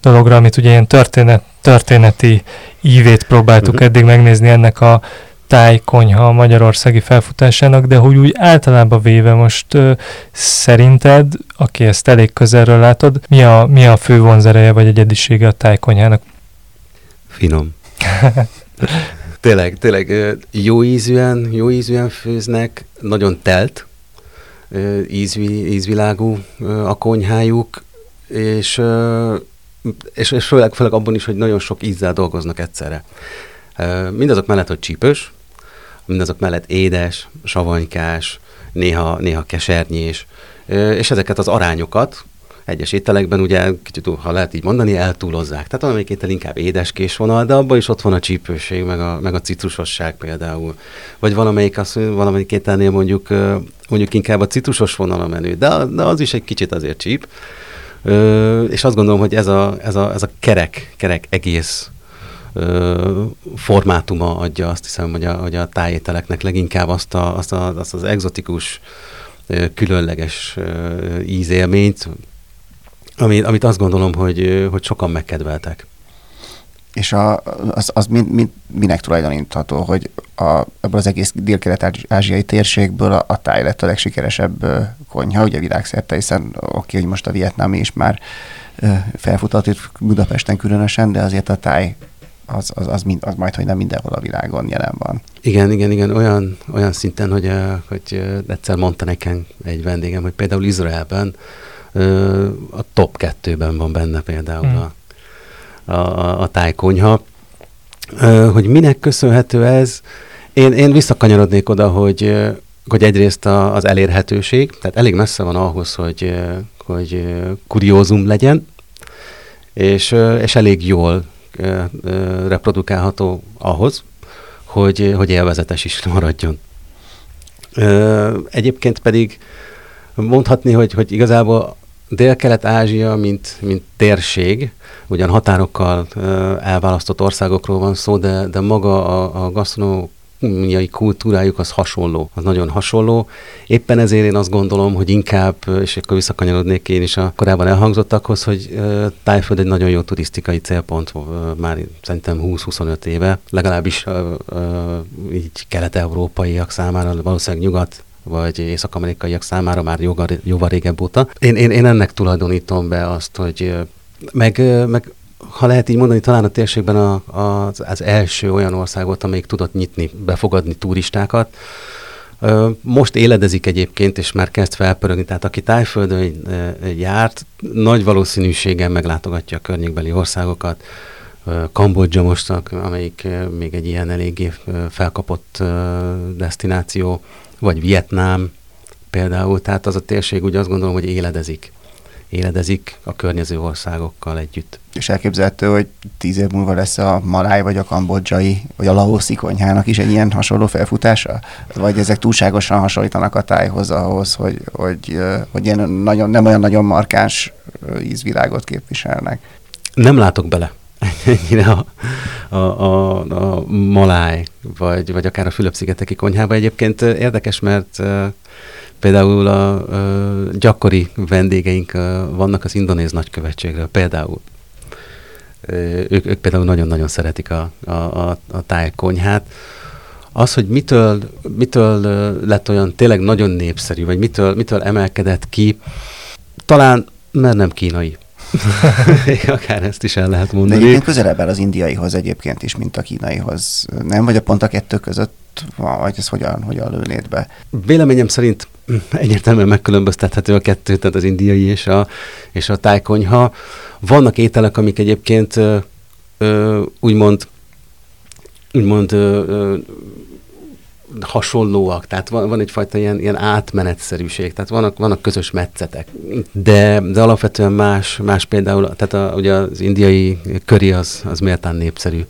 [0.00, 2.42] dologra, amit ugye ilyen történet, történeti
[2.80, 3.88] ívét próbáltuk uh-huh.
[3.88, 5.02] eddig megnézni ennek a
[5.46, 9.92] tájkonyha magyarországi felfutásának, de hogy úgy általában véve most ö,
[10.32, 15.52] szerinted, aki ezt elég közelről látod, mi a, mi a fő vonzereje vagy egyedisége a
[15.52, 16.22] tájkonyhának?
[17.28, 17.74] Finom.
[19.40, 23.86] tényleg, tényleg jó ízűen, jó ízűen főznek, nagyon telt,
[25.08, 26.38] ízvi, ízvilágú
[26.84, 27.84] a konyhájuk,
[28.28, 28.82] és,
[30.14, 33.04] és, és főleg, főleg abban is, hogy nagyon sok ízzel dolgoznak egyszerre.
[34.10, 35.32] Mindazok mellett, hogy csípős,
[36.06, 38.40] mindazok mellett édes, savanykás,
[38.72, 40.26] néha, néha kesernyés,
[40.98, 42.24] és ezeket az arányokat
[42.66, 45.66] egyes ételekben ugye, kicsit, ha lehet így mondani, eltúlozzák.
[45.66, 49.18] Tehát valamelyik étel inkább édeskés vonal, de abban is ott van a csípőség, meg a,
[49.22, 50.74] meg a citrusosság például.
[51.18, 53.28] Vagy valamelyik, az, valamelyik ételnél mondjuk,
[53.88, 57.28] mondjuk inkább a citrusos vonal a menü, de, de az is egy kicsit azért csíp.
[58.70, 61.90] és azt gondolom, hogy ez a, ez a, ez a kerek, kerek egész
[63.56, 67.94] formátuma adja azt hiszem, hogy a, hogy a tájételeknek leginkább azt, a, azt, a, azt
[67.94, 68.80] az exotikus,
[69.74, 70.56] különleges
[71.26, 72.08] ízélményt,
[73.16, 75.86] amit, amit azt gondolom, hogy, hogy sokan megkedveltek.
[76.92, 83.12] És a, az, az mind, mind, minek tulajdonítható, hogy a, ebből az egész dél-kelet-ázsiai térségből
[83.12, 84.66] a, a táj lett a legsikeresebb
[85.08, 88.20] konyha, ugye világszerte, hiszen oké, hogy most a vietnámi is már
[89.16, 91.96] felfutott itt Budapesten különösen, de azért a táj
[92.46, 95.20] az, az, az, mind, az majd, hogy nem mindenhol a világon jelen van.
[95.40, 97.50] Igen, igen, igen, olyan, olyan szinten, hogy,
[97.88, 101.34] hogy egyszer mondta nekem egy vendégem, hogy például Izraelben
[102.70, 104.92] a top kettőben van benne például hmm.
[105.84, 107.22] a, a, a tájkonyha.
[108.52, 110.00] Hogy minek köszönhető ez?
[110.52, 112.36] Én, én visszakanyarodnék oda, hogy,
[112.86, 116.34] hogy egyrészt a, az elérhetőség, tehát elég messze van ahhoz, hogy,
[116.84, 117.34] hogy
[117.66, 118.66] kuriózum legyen,
[119.72, 121.24] és, és elég jól
[122.48, 124.02] reprodukálható ahhoz,
[124.64, 126.58] hogy, hogy élvezetes is maradjon.
[128.50, 129.38] Egyébként pedig
[130.14, 131.76] mondhatni, hogy, hogy igazából
[132.08, 134.72] Dél-Kelet-Ázsia, mint, mint térség,
[135.06, 136.06] ugyan határokkal
[136.60, 139.50] elválasztott országokról van szó, de, de maga a, a
[140.40, 143.28] gasztronómiai kultúrájuk az hasonló, az nagyon hasonló.
[143.66, 148.42] Éppen ezért én azt gondolom, hogy inkább, és akkor visszakanyarodnék én is a korábban elhangzottakhoz,
[148.44, 148.80] hogy
[149.22, 151.12] Tájföld egy nagyon jó turisztikai célpont
[151.56, 154.06] már szerintem 20-25 éve, legalábbis
[155.32, 161.28] így kelet-európaiak számára, valószínűleg nyugat vagy észak-amerikaiak számára már jóval, jóval régebb óta.
[161.38, 163.74] Én, én, én ennek tulajdonítom be azt, hogy
[164.32, 169.24] meg, meg ha lehet így mondani, talán a térségben a, a, az első olyan országot,
[169.24, 171.56] amelyik tudott nyitni, befogadni turistákat.
[172.80, 176.42] Most éledezik egyébként, és már kezd felpörögni, tehát aki tájföldön
[176.96, 180.82] járt, nagy valószínűséggel meglátogatja a környékbeli országokat.
[181.72, 183.26] Kambodzsa most, amelyik
[183.58, 184.52] még egy ilyen eléggé
[184.90, 185.62] felkapott
[186.36, 187.22] destináció
[187.58, 188.52] vagy Vietnám
[189.10, 191.72] például, tehát az a térség úgy azt gondolom, hogy éledezik.
[192.28, 194.78] Éledezik a környező országokkal együtt.
[194.92, 195.86] És elképzelhető, hogy
[196.18, 200.10] tíz év múlva lesz a maláj, vagy a kambodzsai, vagy a laoszi konyhának is egy
[200.10, 201.40] ilyen hasonló felfutása?
[201.74, 205.18] Vagy ezek túlságosan hasonlítanak a tájhoz ahhoz, hogy, hogy,
[205.50, 207.52] hogy ilyen nagyon, nem olyan nagyon markáns
[208.02, 209.40] ízvilágot képviselnek?
[209.94, 210.72] Nem látok bele
[211.24, 211.86] ennyire a,
[212.48, 214.44] a, a, a maláj,
[214.78, 216.54] vagy, vagy akár a Fülöp-szigeteki konyhába.
[216.54, 218.02] Egyébként érdekes, mert
[219.06, 221.92] például a, a gyakori vendégeink
[222.30, 224.40] vannak az indonéz nagykövetségről, például.
[226.08, 229.46] Ők, ők például nagyon-nagyon szeretik a, a, a, a tájkonyhát.
[230.32, 231.18] Az, hogy mitől,
[231.56, 232.00] mitől
[232.46, 235.78] lett olyan tényleg nagyon népszerű, vagy mitől, mitől emelkedett ki,
[236.64, 238.16] talán mert nem kínai
[239.46, 240.70] Akár ezt is el lehet mondani.
[240.74, 243.86] De egyébként közelebb áll az indiaihoz egyébként is, mint a kínaihoz.
[244.02, 244.24] Nem?
[244.24, 247.48] Vagy a pont a kettő között vagy ez hogyan, hogyan lőnéd be?
[247.86, 248.68] Véleményem szerint
[249.10, 252.08] egyértelműen megkülönböztethető a kettő, tehát az indiai és a,
[252.52, 253.52] és a tájkonyha.
[254.00, 255.76] Vannak ételek, amik egyébként ö,
[256.38, 257.46] ö, úgymond
[258.72, 259.76] úgymond ö, ö,
[261.20, 266.08] hasonlóak, tehát van, van egyfajta ilyen, ilyen átmenetszerűség, tehát vannak, vannak közös metszetek,
[266.52, 271.76] de, de alapvetően más, más például, tehát a, ugye az indiai köri az, az méltán
[271.76, 272.24] népszerű,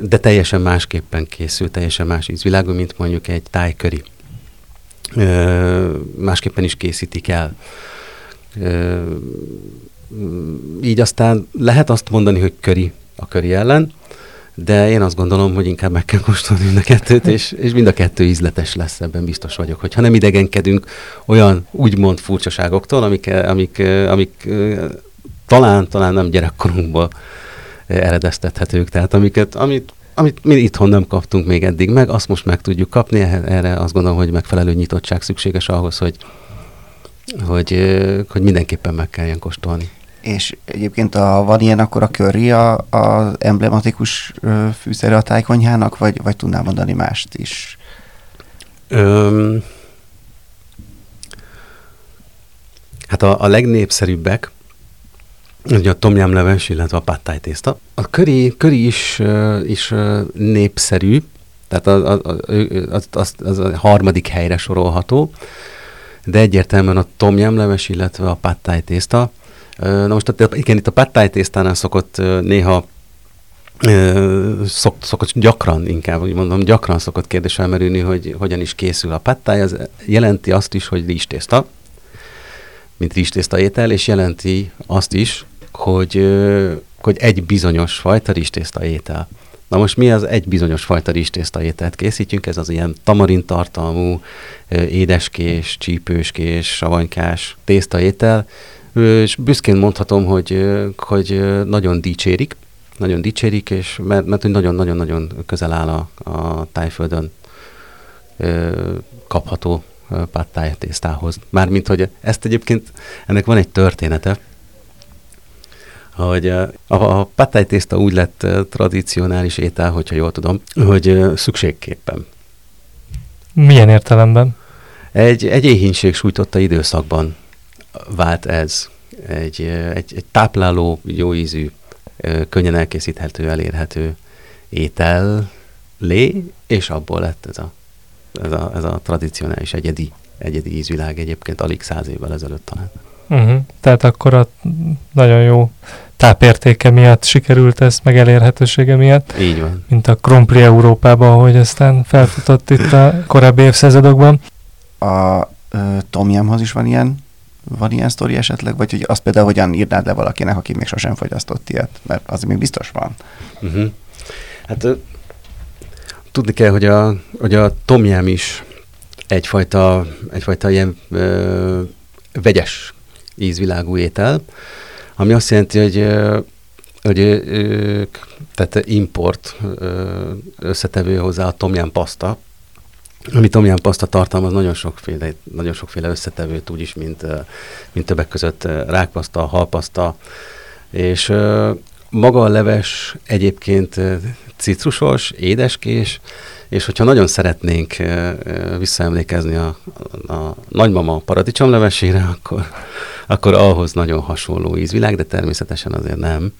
[0.00, 4.02] de teljesen másképpen készül, teljesen más ízvilágú, mint mondjuk egy tájköri.
[6.16, 7.56] Másképpen is készítik el.
[10.82, 13.92] Így aztán lehet azt mondani, hogy köri a köri ellen,
[14.64, 17.86] de én azt gondolom, hogy inkább meg kell kóstolni mind a kettőt, és, és mind
[17.86, 19.80] a kettő ízletes lesz, ebben biztos vagyok.
[19.80, 20.86] Hogyha nem idegenkedünk
[21.26, 24.48] olyan úgymond furcsaságoktól, amik, amik, amik
[25.46, 27.08] talán, talán nem gyerekkorunkból
[27.86, 32.60] eredeztethetők, tehát amiket, amit, amit mi itthon nem kaptunk még eddig meg, azt most meg
[32.60, 36.16] tudjuk kapni, erre azt gondolom, hogy megfelelő nyitottság szükséges ahhoz, hogy,
[37.46, 39.90] hogy, hogy mindenképpen meg kelljen kóstolni
[40.28, 44.32] És egyébként a, van ilyen, akkor a curry a, a emblematikus
[44.80, 47.78] fűszere a tájkonyhának, vagy, vagy tudnál mondani mást is?
[48.88, 49.62] Öm,
[53.06, 54.50] hát a, a legnépszerűbbek,
[55.64, 57.78] ugye a tomjámleves, illetve a pattáj tészta.
[57.94, 59.22] A köri, köri is,
[59.64, 59.94] is
[60.32, 61.22] népszerű,
[61.68, 62.20] tehát az,
[62.90, 65.32] az, az, az a harmadik helyre sorolható,
[66.24, 69.30] de egyértelműen a tomjámleves, illetve a pattáj tészta.
[69.78, 72.86] Na most igen, itt a pattáj tésztánál szokott néha
[74.66, 79.18] szok, szokott gyakran, inkább úgy mondom, gyakran szokott kérdés felmerülni, hogy hogyan is készül a
[79.18, 79.60] pattáj.
[79.60, 81.66] Ez jelenti azt is, hogy rizstészta,
[82.96, 86.28] mint rizstészta étel, és jelenti azt is, hogy,
[86.98, 89.28] hogy egy bizonyos fajta rizstészta étel.
[89.68, 92.46] Na most mi az egy bizonyos fajta rizstészta ételt készítjünk?
[92.46, 94.22] Ez az ilyen tamarin tartalmú,
[94.70, 98.48] édeskés, csípőskés, savanykás tészta étel,
[98.98, 102.56] és büszkén mondhatom, hogy, hogy nagyon dicsérik,
[102.96, 107.30] nagyon dicsérik, és mert, mert nagyon-nagyon-nagyon közel áll a, a tájföldön
[109.28, 109.82] kapható
[110.32, 111.38] pattáj tésztához.
[111.48, 112.92] Mármint, hogy ezt egyébként,
[113.26, 114.38] ennek van egy története,
[116.14, 122.26] hogy a, a pattáj tészta úgy lett tradicionális étel, hogyha jól tudom, hogy szükségképpen.
[123.52, 124.56] Milyen értelemben?
[125.12, 127.36] Egy, egy éhínség sújtotta időszakban
[128.16, 128.88] vált ez.
[129.26, 129.60] Egy,
[129.94, 131.70] egy, egy tápláló, jó ízű,
[132.48, 134.16] könnyen elkészíthető, elérhető
[134.68, 135.50] étel
[135.98, 137.72] lé, és abból lett ez a,
[138.42, 142.90] ez a, ez a tradicionális egyedi, egyedi ízvilág egyébként alig száz évvel ezelőtt talán.
[143.28, 143.60] Uh-huh.
[143.80, 144.48] Tehát akkor a
[145.12, 145.70] nagyon jó
[146.16, 149.34] tápértéke miatt sikerült ez, meg elérhetősége miatt.
[149.40, 149.84] Így van.
[149.88, 154.40] Mint a Krompli Európában, ahogy aztán felfutott itt a korábbi évszázadokban.
[154.98, 155.48] A
[156.10, 157.16] Tomjamhoz is van ilyen
[157.68, 161.14] van ilyen sztori esetleg, vagy hogy azt például hogyan írnád le valakinek, aki még sosem
[161.14, 163.14] fogyasztott ilyet, mert az még biztos van.
[163.60, 163.90] Uh-huh.
[164.66, 164.86] Hát
[166.32, 168.64] tudni kell, hogy a, hogy a tomjám is
[169.26, 171.82] egyfajta, egyfajta ilyen ö,
[172.32, 172.94] vegyes
[173.34, 174.42] ízvilágú étel,
[175.14, 176.06] ami azt jelenti, hogy
[177.02, 178.18] hogy ők,
[178.54, 179.56] tehát import
[180.58, 182.38] összetevő hozzá a tomján paszta,
[183.34, 187.26] ami tomján paszta tartalmaz nagyon sokféle, nagyon sokféle összetevőt, úgyis, mint,
[187.92, 190.16] mint többek között rákpaszta, halpaszta,
[190.90, 191.32] és
[192.10, 194.00] maga a leves egyébként
[194.56, 196.20] citrusos, édeskés,
[196.68, 197.96] és hogyha nagyon szeretnénk
[198.78, 199.78] visszaemlékezni a,
[200.26, 202.66] a nagymama paradicsomlevesére, akkor,
[203.26, 206.52] akkor ahhoz nagyon hasonló ízvilág, de természetesen azért nem,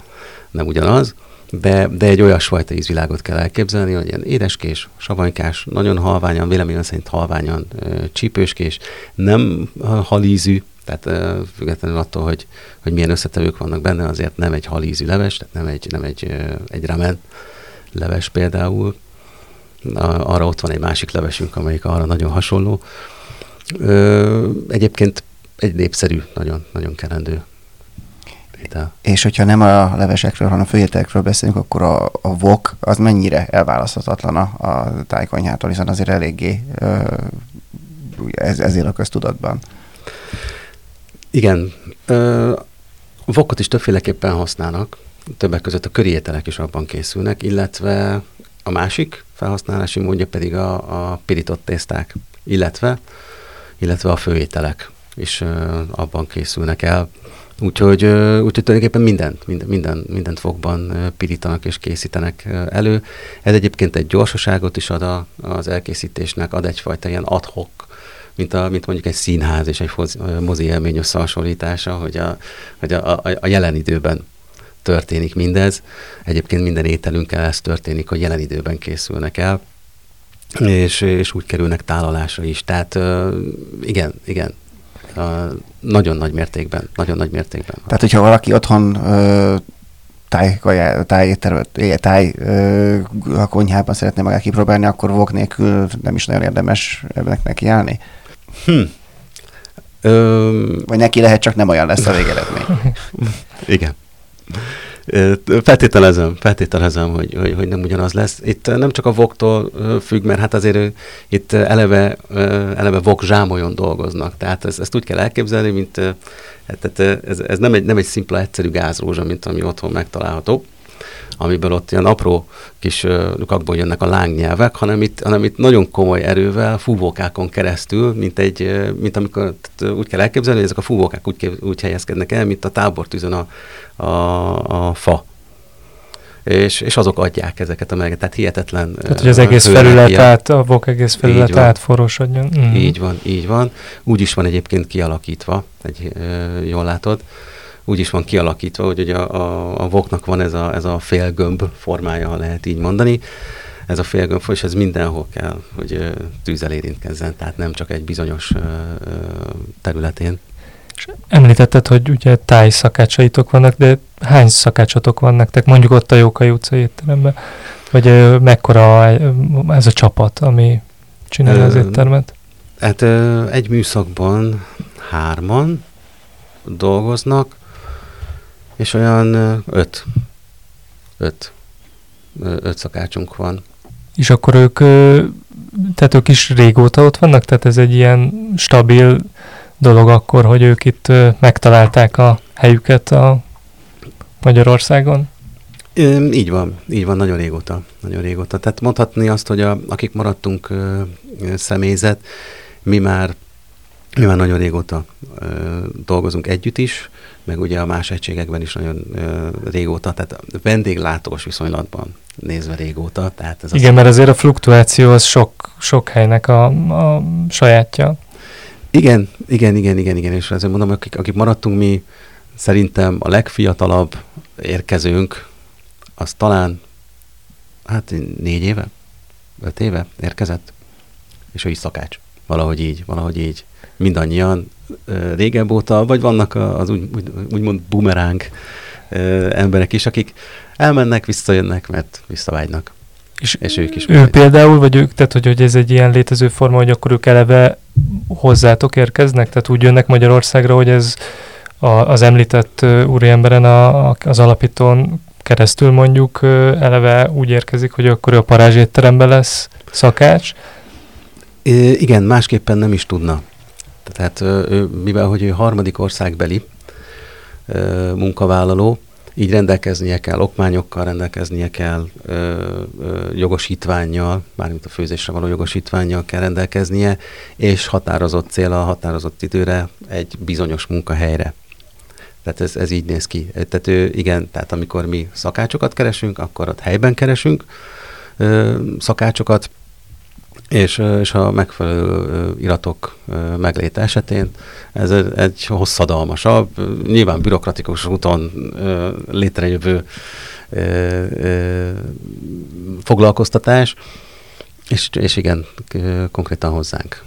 [0.51, 1.14] nem ugyanaz.
[1.50, 7.08] De, de egy olyasfajta ízvilágot kell elképzelni, hogy ilyen édeskés, savanykás, nagyon halványan, véleményem szerint
[7.08, 7.66] halványan
[8.12, 8.78] csípőskés,
[9.14, 9.70] nem
[10.04, 12.46] halízű, tehát függetlenül attól, hogy,
[12.82, 16.34] hogy milyen összetevők vannak benne, azért nem egy halízű leves, tehát nem egy, nem egy,
[16.66, 17.20] egy ramen
[17.92, 18.96] leves például.
[19.94, 22.82] Arra ott van egy másik levesünk, amelyik arra nagyon hasonló.
[24.68, 25.22] Egyébként
[25.56, 27.42] egy népszerű, nagyon, nagyon kerendő
[28.62, 28.92] étel.
[29.01, 33.47] És hogyha nem a levesekről, hanem a főételekről beszélünk, akkor a, a vok az mennyire
[33.47, 36.62] elválaszthatatlan a, a tájkonyhától, hiszen azért eléggé
[38.31, 39.59] ez, ezért a köztudatban.
[41.31, 41.73] Igen.
[42.07, 42.53] Ö,
[43.25, 44.97] vokot is többféleképpen használnak,
[45.37, 48.23] többek között a köri ételek is abban készülnek, illetve
[48.62, 52.99] a másik felhasználási módja pedig a, a pirított tészták, illetve,
[53.79, 57.11] illetve a főételek is ö, abban készülnek el.
[57.61, 63.05] Úgyhogy, úgyhogy tulajdonképpen mindent, minden, minden, mindent fogban pirítanak és készítenek elő.
[63.42, 67.68] Ez egyébként egy gyorsaságot is ad a, az elkészítésnek, ad egyfajta ilyen adhok,
[68.35, 69.90] mint, a, mint mondjuk egy színház és egy
[70.40, 72.37] mozi élmény összehasonlítása, hogy a,
[72.79, 74.27] hogy a, a, a jelen időben
[74.83, 75.83] történik mindez.
[76.25, 79.61] Egyébként minden ételünkkel ez történik, hogy jelen időben készülnek el,
[80.59, 82.64] és, és úgy kerülnek tálalásra is.
[82.64, 82.99] Tehát
[83.83, 84.55] igen, igen,
[85.81, 87.76] nagyon nagy mértékben, nagyon nagy mértékben.
[87.87, 89.57] Tehát, hogyha valaki otthon ö,
[90.28, 90.61] táj,
[91.07, 92.98] táj, táj, táj ö,
[93.37, 98.00] a konyhában szeretné magát kipróbálni, akkor vok nélkül nem is nagyon érdemes ennek nekiállni?
[98.64, 98.81] Hm.
[100.00, 100.76] Ö...
[100.87, 102.64] Vagy neki lehet, csak nem olyan lesz a végeredmény.
[103.66, 103.94] Igen.
[105.62, 108.40] Feltételezem, feltételezem, hogy, hogy, hogy nem ugyanaz lesz.
[108.44, 110.92] Itt nem csak a voktól függ, mert hát azért
[111.29, 112.16] itt eleve,
[112.77, 114.37] eleve vok zsámolyon dolgoznak.
[114.37, 115.97] Tehát ezt, ezt úgy kell elképzelni, mint
[116.66, 120.64] hát, tehát ez, ez nem, egy, nem egy szimpla, egyszerű gázrózsa, mint ami otthon megtalálható,
[121.37, 123.02] amiből ott ilyen apró kis
[123.37, 128.90] lukakból jönnek a lángnyelvek, hanem itt, hanem itt nagyon komoly erővel fúvókákon keresztül, mint, egy,
[129.00, 129.54] mint amikor
[129.96, 133.33] úgy kell elképzelni, hogy ezek a fúvókák úgy, kép, úgy helyezkednek el, mint a tábortűzön
[133.33, 133.46] a,
[134.04, 135.24] a, a fa
[136.48, 138.20] és, és azok adják ezeket a melegeket.
[138.20, 142.50] Tehát hihetetlen Tehát, hogy az egész felület át, a vok egész felület átforosodjon.
[142.59, 142.74] Mm.
[142.74, 143.70] Így van, így van.
[144.02, 146.12] Úgy is van egyébként kialakítva, egy,
[146.64, 147.20] jól látod,
[147.88, 150.98] úgy is van kialakítva, hogy ugye a, a, a voknak van ez a, ez a
[150.98, 153.20] félgömb formája, ha lehet így mondani.
[153.87, 156.12] Ez a félgömb, és ez mindenhol kell, hogy
[156.44, 158.53] tűzzel érintkezzen, tehát nem csak egy bizonyos
[159.83, 160.38] területén.
[160.96, 166.16] És említetted, hogy ugye táj szakácsaitok vannak, de hány szakácsotok van nektek, mondjuk ott a
[166.16, 167.35] Jókai utcai étteremben?
[167.90, 169.07] Vagy mekkora
[169.68, 170.81] ez a csapat, ami
[171.29, 172.35] csinálja az éttermet?
[172.81, 173.03] Hát
[173.51, 174.64] egy műszakban
[175.11, 175.85] hárman
[176.64, 177.57] dolgoznak,
[178.78, 179.34] és olyan
[179.66, 180.04] öt,
[181.16, 181.52] öt,
[182.40, 183.62] öt szakácsunk van.
[184.16, 184.78] És akkor ők,
[185.94, 187.44] tehát ők is régóta ott vannak?
[187.44, 189.18] Tehát ez egy ilyen stabil
[189.78, 193.42] dolog akkor, hogy ők itt megtalálták a helyüket a
[194.42, 195.28] Magyarországon?
[196.32, 198.58] Így van, így van, nagyon régóta, nagyon régóta.
[198.58, 201.02] Tehát mondhatni azt, hogy a, akik maradtunk ö,
[201.56, 202.20] személyzet,
[202.82, 203.34] mi már,
[204.16, 205.04] mi már nagyon régóta
[205.38, 205.46] ö,
[206.04, 207.10] dolgozunk együtt is,
[207.48, 213.32] meg ugye a más egységekben is nagyon ö, régóta, tehát vendéglátós viszonylatban nézve régóta.
[213.34, 216.64] Tehát ez Igen, az mert azért a fluktuáció az sok, sok helynek a,
[217.14, 218.14] a sajátja.
[218.90, 222.04] Igen, igen, igen, igen, igen, és ezért mondom, akik, akik maradtunk mi,
[222.54, 224.16] szerintem a legfiatalabb
[224.62, 225.48] érkezőnk,
[226.14, 226.80] az talán,
[227.84, 228.87] hát négy éve,
[229.62, 230.72] öt éve érkezett,
[231.52, 232.18] és ő is szakács.
[232.46, 233.64] Valahogy így, valahogy így.
[233.98, 234.70] Mindannyian
[235.37, 238.42] régebb óta, vagy vannak az úgy, úgy, úgymond bumeráng
[239.50, 240.32] emberek is, akik
[240.76, 242.92] elmennek, visszajönnek, mert visszavágynak.
[243.40, 244.08] És, és ők is.
[244.08, 247.26] Ő például, vagy ők, tehát hogy, hogy ez egy ilyen létező forma, hogy akkor ők
[247.26, 247.78] eleve
[248.28, 249.48] hozzátok érkeznek?
[249.48, 251.16] Tehát úgy jönnek Magyarországra, hogy ez
[251.78, 256.38] a, az említett úriemberen a, a, az alapítón keresztül mondjuk
[256.80, 260.52] eleve úgy érkezik, hogy akkor ő a parázs étteremben lesz szakács?
[261.62, 263.42] I, igen, másképpen nem is tudna.
[264.12, 266.64] Tehát ő, mivel hogy ő harmadik országbeli
[268.14, 268.99] munkavállaló,
[269.38, 272.33] így rendelkeznie kell, okmányokkal rendelkeznie kell, ö,
[273.01, 277.18] ö, jogosítványjal, mármint a főzésre való jogosítványjal kell rendelkeznie,
[277.57, 281.55] és határozott cél a határozott időre egy bizonyos munkahelyre.
[282.42, 283.51] Tehát ez, ez így néz ki.
[283.53, 287.64] Tehát ő, igen, tehát amikor mi szakácsokat keresünk, akkor ott helyben keresünk
[288.37, 289.71] ö, szakácsokat,
[290.68, 293.16] és, és a megfelelő iratok
[293.57, 294.50] megléte esetén
[294.92, 296.68] ez egy hosszadalmasabb,
[297.07, 298.50] nyilván bürokratikus úton
[299.31, 300.04] létrejövő
[303.02, 303.94] foglalkoztatás,
[304.88, 305.66] és, és igen,
[306.31, 307.22] konkrétan hozzánk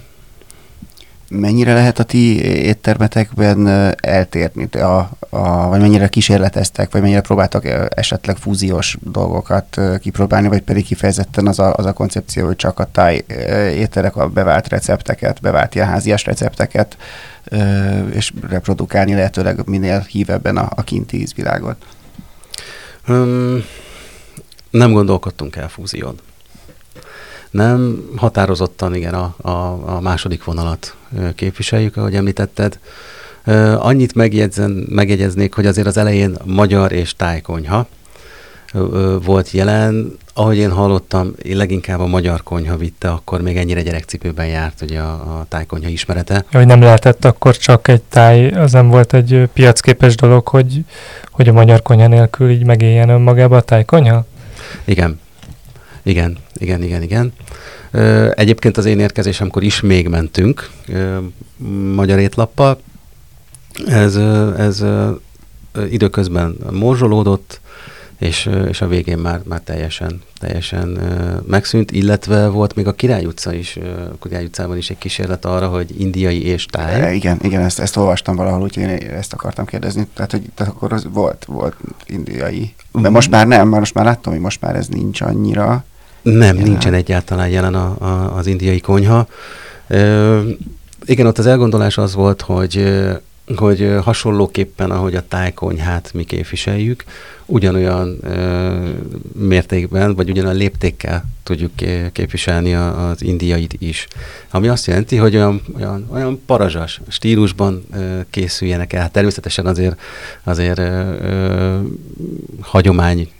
[1.32, 3.66] mennyire lehet a ti éttermetekben
[4.00, 7.64] eltérni, a, a, vagy mennyire kísérleteztek, vagy mennyire próbáltak
[7.96, 12.88] esetleg fúziós dolgokat kipróbálni, vagy pedig kifejezetten az a, az a koncepció, hogy csak a
[12.92, 13.24] táj
[13.74, 16.96] étterek a bevált recepteket, bevált ilyen házias recepteket,
[18.12, 21.76] és reprodukálni lehetőleg minél hívebben a, a kinti ízvilágot?
[23.08, 23.64] Um,
[24.70, 26.14] nem gondolkodtunk el fúzión.
[27.52, 29.50] Nem, határozottan igen a, a,
[29.96, 30.96] a második vonalat
[31.34, 32.78] képviseljük, ahogy említetted.
[33.76, 37.86] Annyit megjegyzen, megjegyeznék, hogy azért az elején magyar és tájkonyha
[39.24, 40.16] volt jelen.
[40.34, 45.00] Ahogy én hallottam, én leginkább a magyar konyha vitte, akkor még ennyire gyerekcipőben járt ugye
[45.00, 46.44] a, a tájkonyha ismerete.
[46.52, 50.84] Hogy nem lehetett akkor csak egy táj, az nem volt egy piacképes dolog, hogy,
[51.30, 54.26] hogy a magyar konyha nélkül így megéljen önmagába a tájkonyha?
[54.84, 55.20] Igen,
[56.02, 57.32] igen, igen, igen, igen.
[58.34, 60.70] Egyébként az én érkezésemkor is még mentünk
[61.94, 62.80] magyar étlappal.
[63.86, 64.16] Ez,
[64.56, 64.84] ez
[65.90, 67.60] időközben morzsolódott,
[68.22, 70.88] és, és a végén már, már teljesen, teljesen
[71.46, 73.78] megszűnt, illetve volt még a Király utca is,
[74.20, 77.00] a Király utcában is egy kísérlet arra, hogy indiai és táj.
[77.00, 80.06] E, igen, igen, ezt, ezt olvastam valahol, úgyhogy én ezt akartam kérdezni.
[80.14, 82.74] Tehát, hogy tehát akkor az volt, volt indiai.
[82.92, 85.84] De most már nem, mert most már láttam, hogy most már ez nincs annyira.
[86.22, 86.62] Nem, jelen.
[86.62, 89.26] nincsen egyáltalán jelen a, a, az indiai konyha.
[89.86, 90.40] Ö,
[91.04, 92.84] igen, ott az elgondolás az volt, hogy
[93.56, 97.04] hogy hasonlóképpen, ahogy a tájkonyhát mi képviseljük,
[97.46, 98.88] ugyanolyan ö,
[99.32, 101.72] mértékben, vagy ugyanolyan léptékkel tudjuk
[102.12, 104.06] képviselni a, az indiait is.
[104.50, 109.10] Ami azt jelenti, hogy olyan, olyan, olyan parazsas stílusban ö, készüljenek el.
[109.10, 110.00] Természetesen azért,
[110.44, 111.78] azért ö, ö,
[112.60, 113.30] hagyomány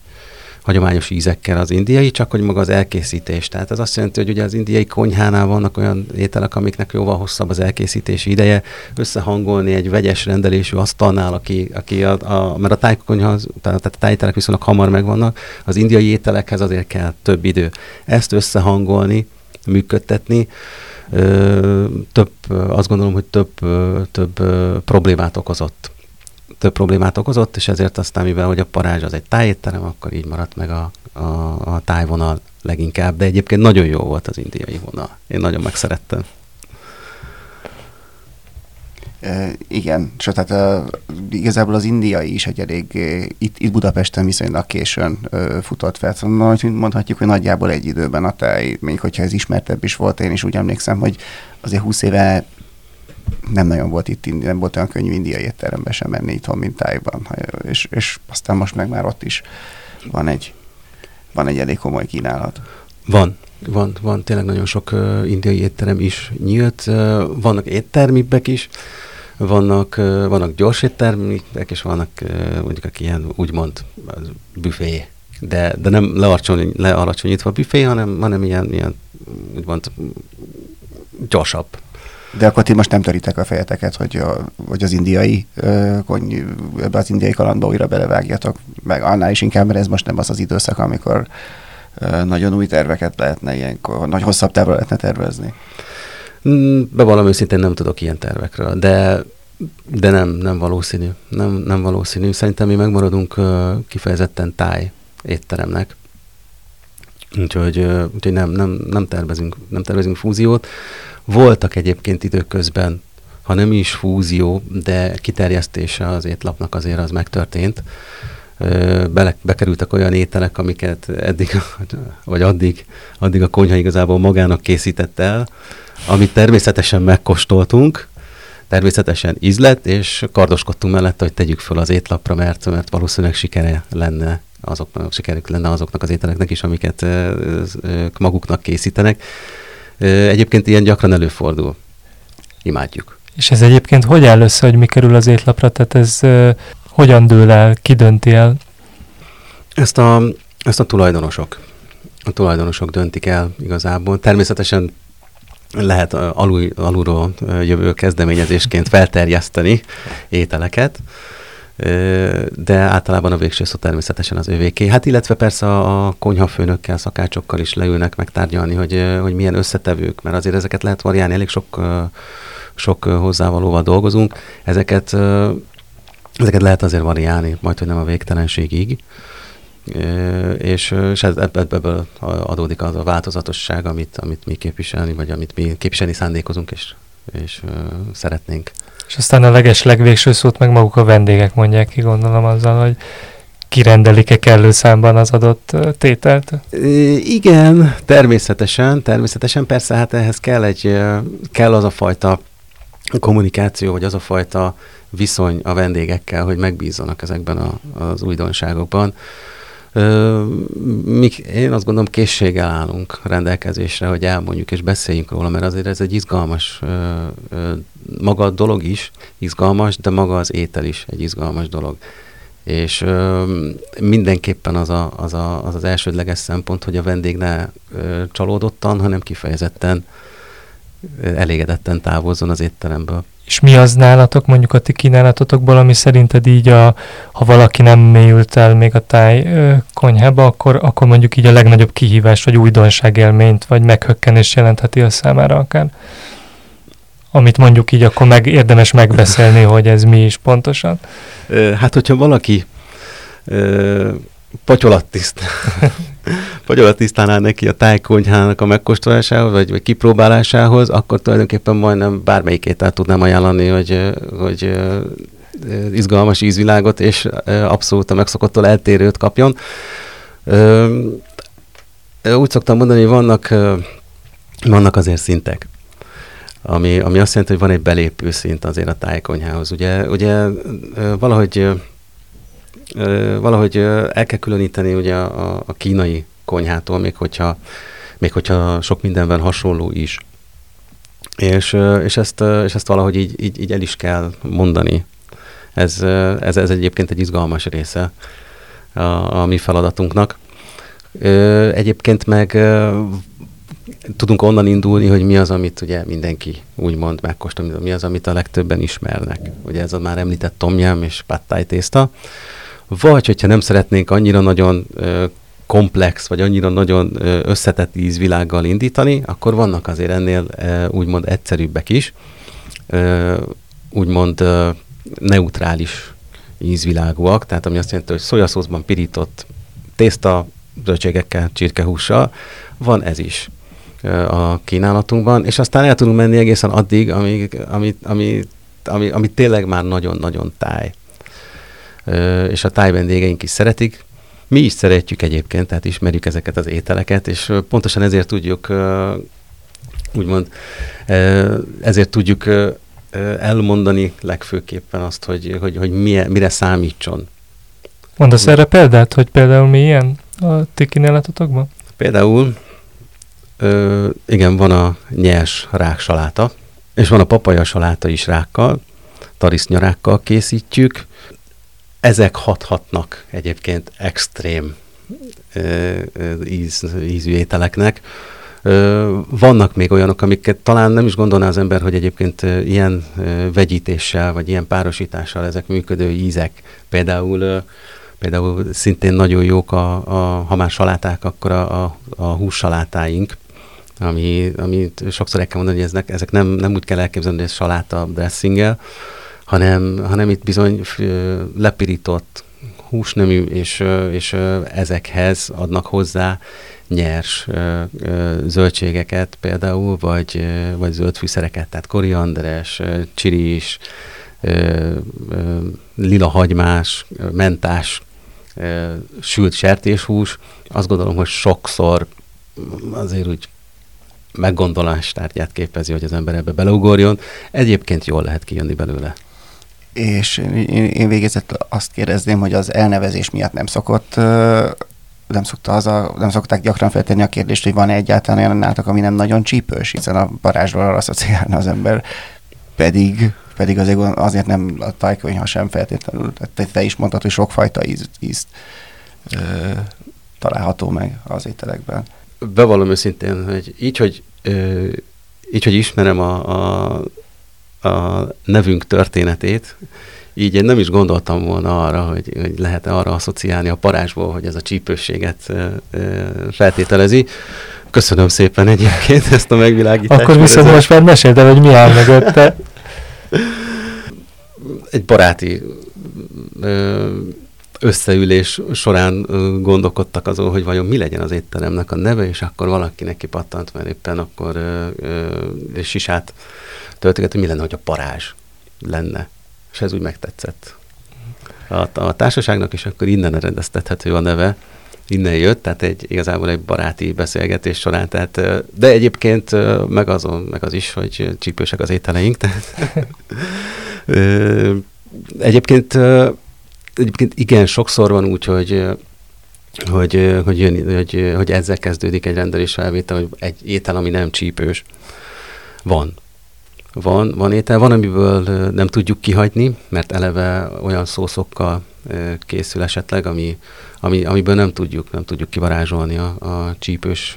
[0.63, 3.49] hagyományos ízekkel az indiai, csak hogy maga az elkészítés.
[3.49, 7.51] Tehát ez azt jelenti, hogy ugye az indiai konyhánál vannak olyan ételek, amiknek jóval hosszabb
[7.51, 8.63] az elkészítési ideje,
[8.97, 14.35] összehangolni egy vegyes rendelésű asztalnál, aki, aki a, a, mert a tájkonyha, tehát a tájételek
[14.35, 17.71] viszonylag hamar megvannak, az indiai ételekhez azért kell több idő.
[18.05, 19.27] Ezt összehangolni,
[19.67, 20.49] működtetni,
[22.13, 22.31] több,
[22.69, 23.51] azt gondolom, hogy több,
[24.11, 24.43] több
[24.85, 25.91] problémát okozott
[26.63, 30.27] több problémát okozott, és ezért aztán, mivel hogy a parázs az egy tájétterem, akkor így
[30.27, 31.23] maradt meg a, a,
[31.75, 35.17] a tájvonal leginkább, de egyébként nagyon jó volt az indiai vonal.
[35.27, 36.25] Én nagyon megszerettem.
[39.21, 40.85] E, igen, sőt, tehát e,
[41.31, 46.15] igazából az indiai is egy elég, e, itt, itt Budapesten viszonylag későn e, futott fel.
[46.15, 50.33] Szóval mondhatjuk, hogy nagyjából egy időben a táj, még hogyha ez ismertebb is volt, én
[50.33, 51.17] is úgy emlékszem, hogy
[51.61, 52.45] azért 20 éve
[53.53, 57.27] nem nagyon volt itt, nem volt olyan könnyű indiai étterembe sem menni itthon, mint tájban.
[57.63, 59.43] És, és aztán most meg már ott is
[60.11, 60.55] van egy,
[61.33, 62.61] van egy elég komoly kínálat.
[63.07, 66.85] Van, van, van, tényleg nagyon sok uh, indiai étterem is nyílt.
[66.87, 68.69] Uh, vannak éttermibbek is,
[69.37, 73.85] vannak, uh, vannak gyors éttermibbek, és vannak uh, mondjuk aki ilyen úgymond
[74.55, 75.07] büfé.
[75.41, 78.95] De, de nem lealacsony, lealacsonyítva büfé, hanem, hanem ilyen, ilyen
[79.55, 79.91] úgymond
[81.29, 81.67] gyorsabb
[82.39, 84.37] de akkor ti most nem töritek a fejeteket, hogy, a,
[84.69, 85.47] hogy az indiai
[86.07, 86.45] kony,
[86.83, 90.31] ebbe az indiai kalandba újra belevágjatok, meg annál is inkább, mert ez most nem az
[90.31, 91.27] az időszak, amikor
[92.25, 95.55] nagyon új terveket lehetne ilyenkor, nagy hosszabb távra lehetne tervezni.
[96.49, 99.23] Mm, bevallom őszintén nem tudok ilyen tervekről, de
[99.87, 101.09] de nem, nem valószínű.
[101.29, 102.33] Nem, nem valószínű.
[102.33, 103.35] Szerintem mi megmaradunk
[103.89, 105.97] kifejezetten táj étteremnek.
[107.39, 107.79] Úgyhogy,
[108.15, 110.67] úgyhogy nem, nem, nem, tervezünk, nem tervezünk fúziót.
[111.25, 113.03] Voltak egyébként időközben,
[113.43, 117.83] ha nem is fúzió, de kiterjesztése az étlapnak azért az megtörtént.
[119.11, 121.51] Bele, bekerültek olyan ételek, amiket eddig,
[122.25, 122.85] vagy addig,
[123.19, 125.49] addig a konyha igazából magának készített el,
[126.07, 128.09] amit természetesen megkóstoltunk,
[128.69, 134.43] természetesen ízlet, és kardoskodtunk mellette, hogy tegyük föl az étlapra, mert, mert valószínűleg sikere lenne
[134.61, 137.07] azoknak, sikerük lenne azoknak az ételeknek is, amiket
[138.19, 139.23] maguknak készítenek.
[139.99, 141.77] Egyébként ilyen gyakran előfordul.
[142.63, 143.19] Imádjuk.
[143.37, 145.69] És ez egyébként hogy áll össze, hogy mi kerül az étlapra?
[145.69, 146.21] Tehát ez
[146.89, 148.55] hogyan dől el, ki dönti el?
[149.75, 150.23] Ezt a,
[150.65, 151.59] ezt a tulajdonosok.
[152.25, 154.21] A tulajdonosok döntik el igazából.
[154.21, 154.93] Természetesen
[155.73, 157.33] lehet alul, alulról
[157.63, 159.81] jövő kezdeményezésként felterjeszteni
[160.29, 160.99] ételeket,
[162.55, 164.87] de általában a végső szó természetesen az övéké.
[164.87, 170.55] Hát illetve persze a konyhafőnökkel, szakácsokkal is leülnek megtárgyalni, hogy, hogy milyen összetevők, mert azért
[170.55, 171.81] ezeket lehet variálni, elég sok,
[172.75, 174.35] sok hozzávalóval dolgozunk.
[174.65, 175.17] Ezeket,
[176.37, 178.99] ezeket lehet azért variálni, majd hogy nem a végtelenségig.
[180.59, 186.13] És, és ebből adódik az a változatosság, amit, amit mi képviselni, vagy amit mi képviselni
[186.13, 186.95] szándékozunk, és,
[187.43, 187.63] és
[188.13, 188.71] szeretnénk.
[189.09, 192.97] És aztán a leges legvégső szót meg maguk a vendégek mondják ki, gondolom azzal, hogy
[193.69, 196.53] kirendelik-e kellő számban az adott tételt?
[197.25, 200.99] Igen, természetesen, természetesen persze, hát ehhez kell, egy,
[201.53, 202.41] kell az a fajta
[203.21, 204.77] kommunikáció, vagy az a fajta
[205.11, 209.15] viszony a vendégekkel, hogy megbízzanak ezekben a, az újdonságokban.
[211.05, 216.01] Mi, én azt gondolom készséggel állunk rendelkezésre, hogy elmondjuk és beszéljünk róla, mert azért ez
[216.01, 216.81] egy izgalmas,
[218.21, 221.97] maga a dolog is izgalmas, de maga az étel is egy izgalmas dolog.
[222.65, 223.05] És
[224.01, 227.69] mindenképpen az, a, az, a, az az elsődleges szempont, hogy a vendég ne
[228.33, 230.05] csalódottan, hanem kifejezetten
[231.37, 233.25] elégedetten távozzon az étteremből.
[233.45, 236.95] És mi az nálatok, mondjuk a ti kínálatotokból, ami szerinted így, a,
[237.33, 241.53] ha valaki nem mélyült el még a táj ö, konyhába, akkor, akkor mondjuk így a
[241.53, 245.93] legnagyobb kihívás, vagy újdonságélményt, vagy meghökkenés jelentheti a számára akár?
[247.31, 250.99] Amit mondjuk így akkor meg érdemes megbeszélni, hogy ez mi is pontosan.
[251.79, 252.65] Hát, hogyha valaki
[254.65, 255.41] patyolattiszt.
[256.67, 263.21] patyolattisztánál neki a tájkonyhának a megkóstolásához, vagy, vagy kipróbálásához, akkor tulajdonképpen majdnem bármelyik ételt tudnám
[263.21, 264.81] ajánlani, hogy, hogy
[265.93, 269.57] izgalmas ízvilágot és abszolút a megszokottól eltérőt kapjon.
[272.37, 273.55] Úgy szoktam mondani, hogy vannak,
[274.65, 275.67] vannak azért szintek.
[276.63, 279.73] Ami, ami azt jelenti, hogy van egy belépő szint azért a tájkonyhához.
[279.73, 280.45] Ugye, ugye
[281.19, 281.69] valahogy
[283.41, 283.77] valahogy
[284.13, 287.57] el kell különíteni ugye a, a kínai konyhától, még hogyha,
[288.19, 290.19] még hogyha sok mindenben hasonló is.
[291.37, 295.05] És, és, ezt, és ezt valahogy így, így, így el is kell mondani.
[295.75, 296.03] Ez,
[296.41, 298.13] ez, ez egyébként egy izgalmas része
[298.93, 299.01] a,
[299.41, 300.39] a mi feladatunknak.
[301.75, 302.59] Egyébként meg
[304.17, 308.33] tudunk onnan indulni, hogy mi az, amit ugye mindenki úgymond megkóstol, mi az, amit a
[308.33, 309.51] legtöbben ismernek.
[309.63, 312.11] Ugye ez a már említett tomjám és pattáj tészta.
[313.01, 314.87] Vagy, hogyha nem szeretnénk annyira nagyon
[315.67, 320.47] komplex, vagy annyira nagyon összetett ízvilággal indítani, akkor vannak azért ennél
[320.91, 322.13] úgymond egyszerűbbek is,
[323.91, 324.45] úgymond
[325.21, 326.13] neutrális
[326.59, 329.47] ízvilágúak, tehát ami azt jelenti, hogy szojaszószban pirított
[329.97, 330.47] tészta,
[330.85, 332.33] zöldségekkel, csirkehússal,
[332.79, 333.51] van ez is
[334.29, 338.43] a kínálatunkban, és aztán el tudunk menni egészen addig, amíg, ami, ami,
[338.85, 340.93] ami, ami tényleg már nagyon-nagyon táj.
[342.51, 344.05] És a táj vendégeink is szeretik,
[344.49, 348.73] mi is szeretjük egyébként, tehát ismerjük ezeket az ételeket, és pontosan ezért tudjuk,
[350.13, 350.49] úgymond,
[351.81, 352.45] ezért tudjuk
[353.41, 357.29] elmondani legfőképpen azt, hogy, hogy, hogy mire, mire számítson.
[358.17, 361.69] Mondasz erre példát, hogy például mi ilyen a ti kínálatotokban?
[361.97, 362.57] Például,
[363.57, 366.53] ö, igen, van a nyers ráksaláta,
[366.95, 368.81] és van a papaja saláta is rákkal,
[369.39, 371.07] tarisznyarákkal készítjük.
[372.03, 374.75] Ezek hathatnak egyébként extrém
[376.45, 378.01] íz, ízű ételeknek.
[379.29, 383.05] Vannak még olyanok, amiket talán nem is gondolná az ember, hogy egyébként ilyen
[383.53, 386.63] vegyítéssel, vagy ilyen párosítással ezek működő ízek.
[386.89, 387.63] Például
[388.19, 393.37] például szintén nagyon jók, a, a, ha már saláták, akkor a, a, a hússalátáink,
[393.99, 397.47] ami, amit sokszor el kell mondani, hogy ezek, ezek nem, nem úgy kell elképzelni, hogy
[397.47, 398.79] ez saláta dressinggel,
[399.53, 400.81] hanem, hanem itt bizony
[401.57, 402.45] lepirított
[402.89, 404.33] húsnemű, és, és
[404.75, 406.39] ezekhez adnak hozzá
[406.89, 407.47] nyers
[408.47, 410.47] zöldségeket például, vagy,
[410.77, 412.83] vagy zöld fűszereket, tehát korianderes,
[413.15, 413.79] csiris,
[415.95, 418.03] lila hagymás, mentás,
[419.21, 420.39] sült sertéshús.
[420.69, 422.07] Azt gondolom, hogy sokszor
[422.91, 423.49] azért úgy
[424.33, 427.19] meggondolástárgyát képezi, hogy az ember ebbe beleugorjon.
[427.51, 429.15] Egyébként jól lehet kijönni belőle.
[429.93, 434.15] És én, én végezett azt kérdezném, hogy az elnevezés miatt nem szokott
[435.33, 438.87] nem, szokta az a, nem szokták gyakran feltenni a kérdést, hogy van-e egyáltalán olyan nátok,
[438.87, 442.05] ami nem nagyon csípős, hiszen a parázsról arra asszociálna az ember,
[442.77, 446.33] pedig, pedig azért, azért nem a tajkonyha sem feltétlenül.
[446.55, 448.47] Te, te is mondtad, hogy sokfajta íz, ízt
[449.31, 449.39] ö,
[450.39, 452.03] található meg az ételekben.
[452.39, 454.23] Bevallom őszintén, hogy így, hogy,
[455.53, 457.03] így, hogy ismerem a, a,
[457.83, 459.77] a nevünk történetét,
[460.35, 464.45] így én nem is gondoltam volna arra, hogy, hogy lehet-e arra asszociálni a parázsból, hogy
[464.47, 465.53] ez a csípősséget
[466.51, 467.27] feltételezi.
[467.91, 470.21] Köszönöm szépen egyébként ezt a megvilágítást.
[470.21, 472.57] Akkor viszont most már meséld el, hogy mi áll mögötte.
[474.91, 475.63] Egy baráti
[476.61, 477.09] ö,
[477.83, 479.23] összeülés során
[479.63, 483.75] gondolkodtak azon, hogy vajon mi legyen az étteremnek a neve, és akkor valaki neki pattant,
[483.75, 486.33] mert éppen akkor ö, ö, sisát
[486.99, 488.35] töltöget, hogy mi lenne, hogy a parázs
[488.79, 489.29] lenne.
[489.73, 490.75] És ez úgy megtetszett.
[491.69, 494.57] A, a társaságnak, és akkor innen rendeztethető a neve,
[495.07, 498.41] innen jött, tehát egy, igazából egy baráti beszélgetés során, tehát,
[498.75, 499.51] de egyébként
[499.89, 502.75] meg, azon, meg az is, hogy csípősek az ételeink, tehát
[505.39, 505.99] egyébként,
[506.95, 508.87] egyébként igen, sokszor van úgy, hogy
[509.91, 514.31] hogy, hogy, jön, hogy, hogy ezzel kezdődik egy rendelés felvétel, hogy egy étel, ami nem
[514.31, 514.85] csípős.
[515.83, 516.15] Van
[516.93, 521.83] van, van étel, van, amiből nem tudjuk kihagyni, mert eleve olyan szószokkal
[522.39, 523.59] készül esetleg, ami,
[524.01, 527.37] ami, amiből nem tudjuk, nem tudjuk kivarázsolni a, a csípős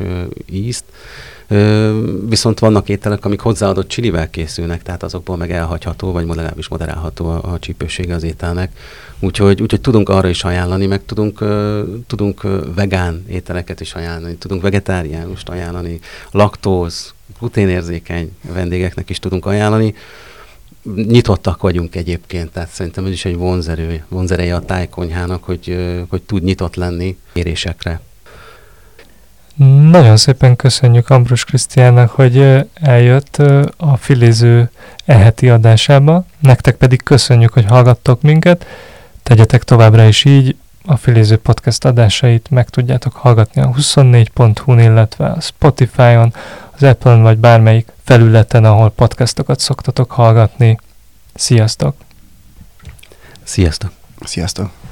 [0.49, 0.83] ízt.
[2.29, 7.53] Viszont vannak ételek, amik hozzáadott csilivel készülnek, tehát azokból meg elhagyható, vagy legalábbis moderálható a,
[7.53, 8.71] a csípősége az ételnek.
[9.25, 11.43] Úgyhogy, úgyhogy tudunk arra is ajánlani, meg tudunk,
[12.07, 12.41] tudunk
[12.75, 15.99] vegán ételeket is ajánlani, tudunk vegetáriánust ajánlani,
[16.31, 19.95] laktóz, gluténérzékeny vendégeknek is tudunk ajánlani.
[20.95, 25.77] Nyitottak vagyunk egyébként, tehát szerintem ez is egy vonzerő, vonzereje a tájkonyhának, hogy,
[26.09, 28.01] hogy tud nyitott lenni kérésekre.
[29.89, 33.37] Nagyon szépen köszönjük Ambrus Krisztiánnak, hogy eljött
[33.77, 34.69] a Filéző
[35.05, 36.25] eheti adásába.
[36.39, 38.65] Nektek pedig köszönjük, hogy hallgattok minket.
[39.25, 40.55] Tegyetek továbbra is így,
[40.85, 46.33] a Filéző Podcast adásait meg tudjátok hallgatni a 24.hu-n, illetve a Spotify-on,
[46.75, 50.79] az Apple-on vagy bármelyik felületen, ahol podcastokat szoktatok hallgatni.
[51.33, 51.95] Sziasztok!
[53.43, 53.91] Sziasztok!
[54.19, 54.84] Sziasztok!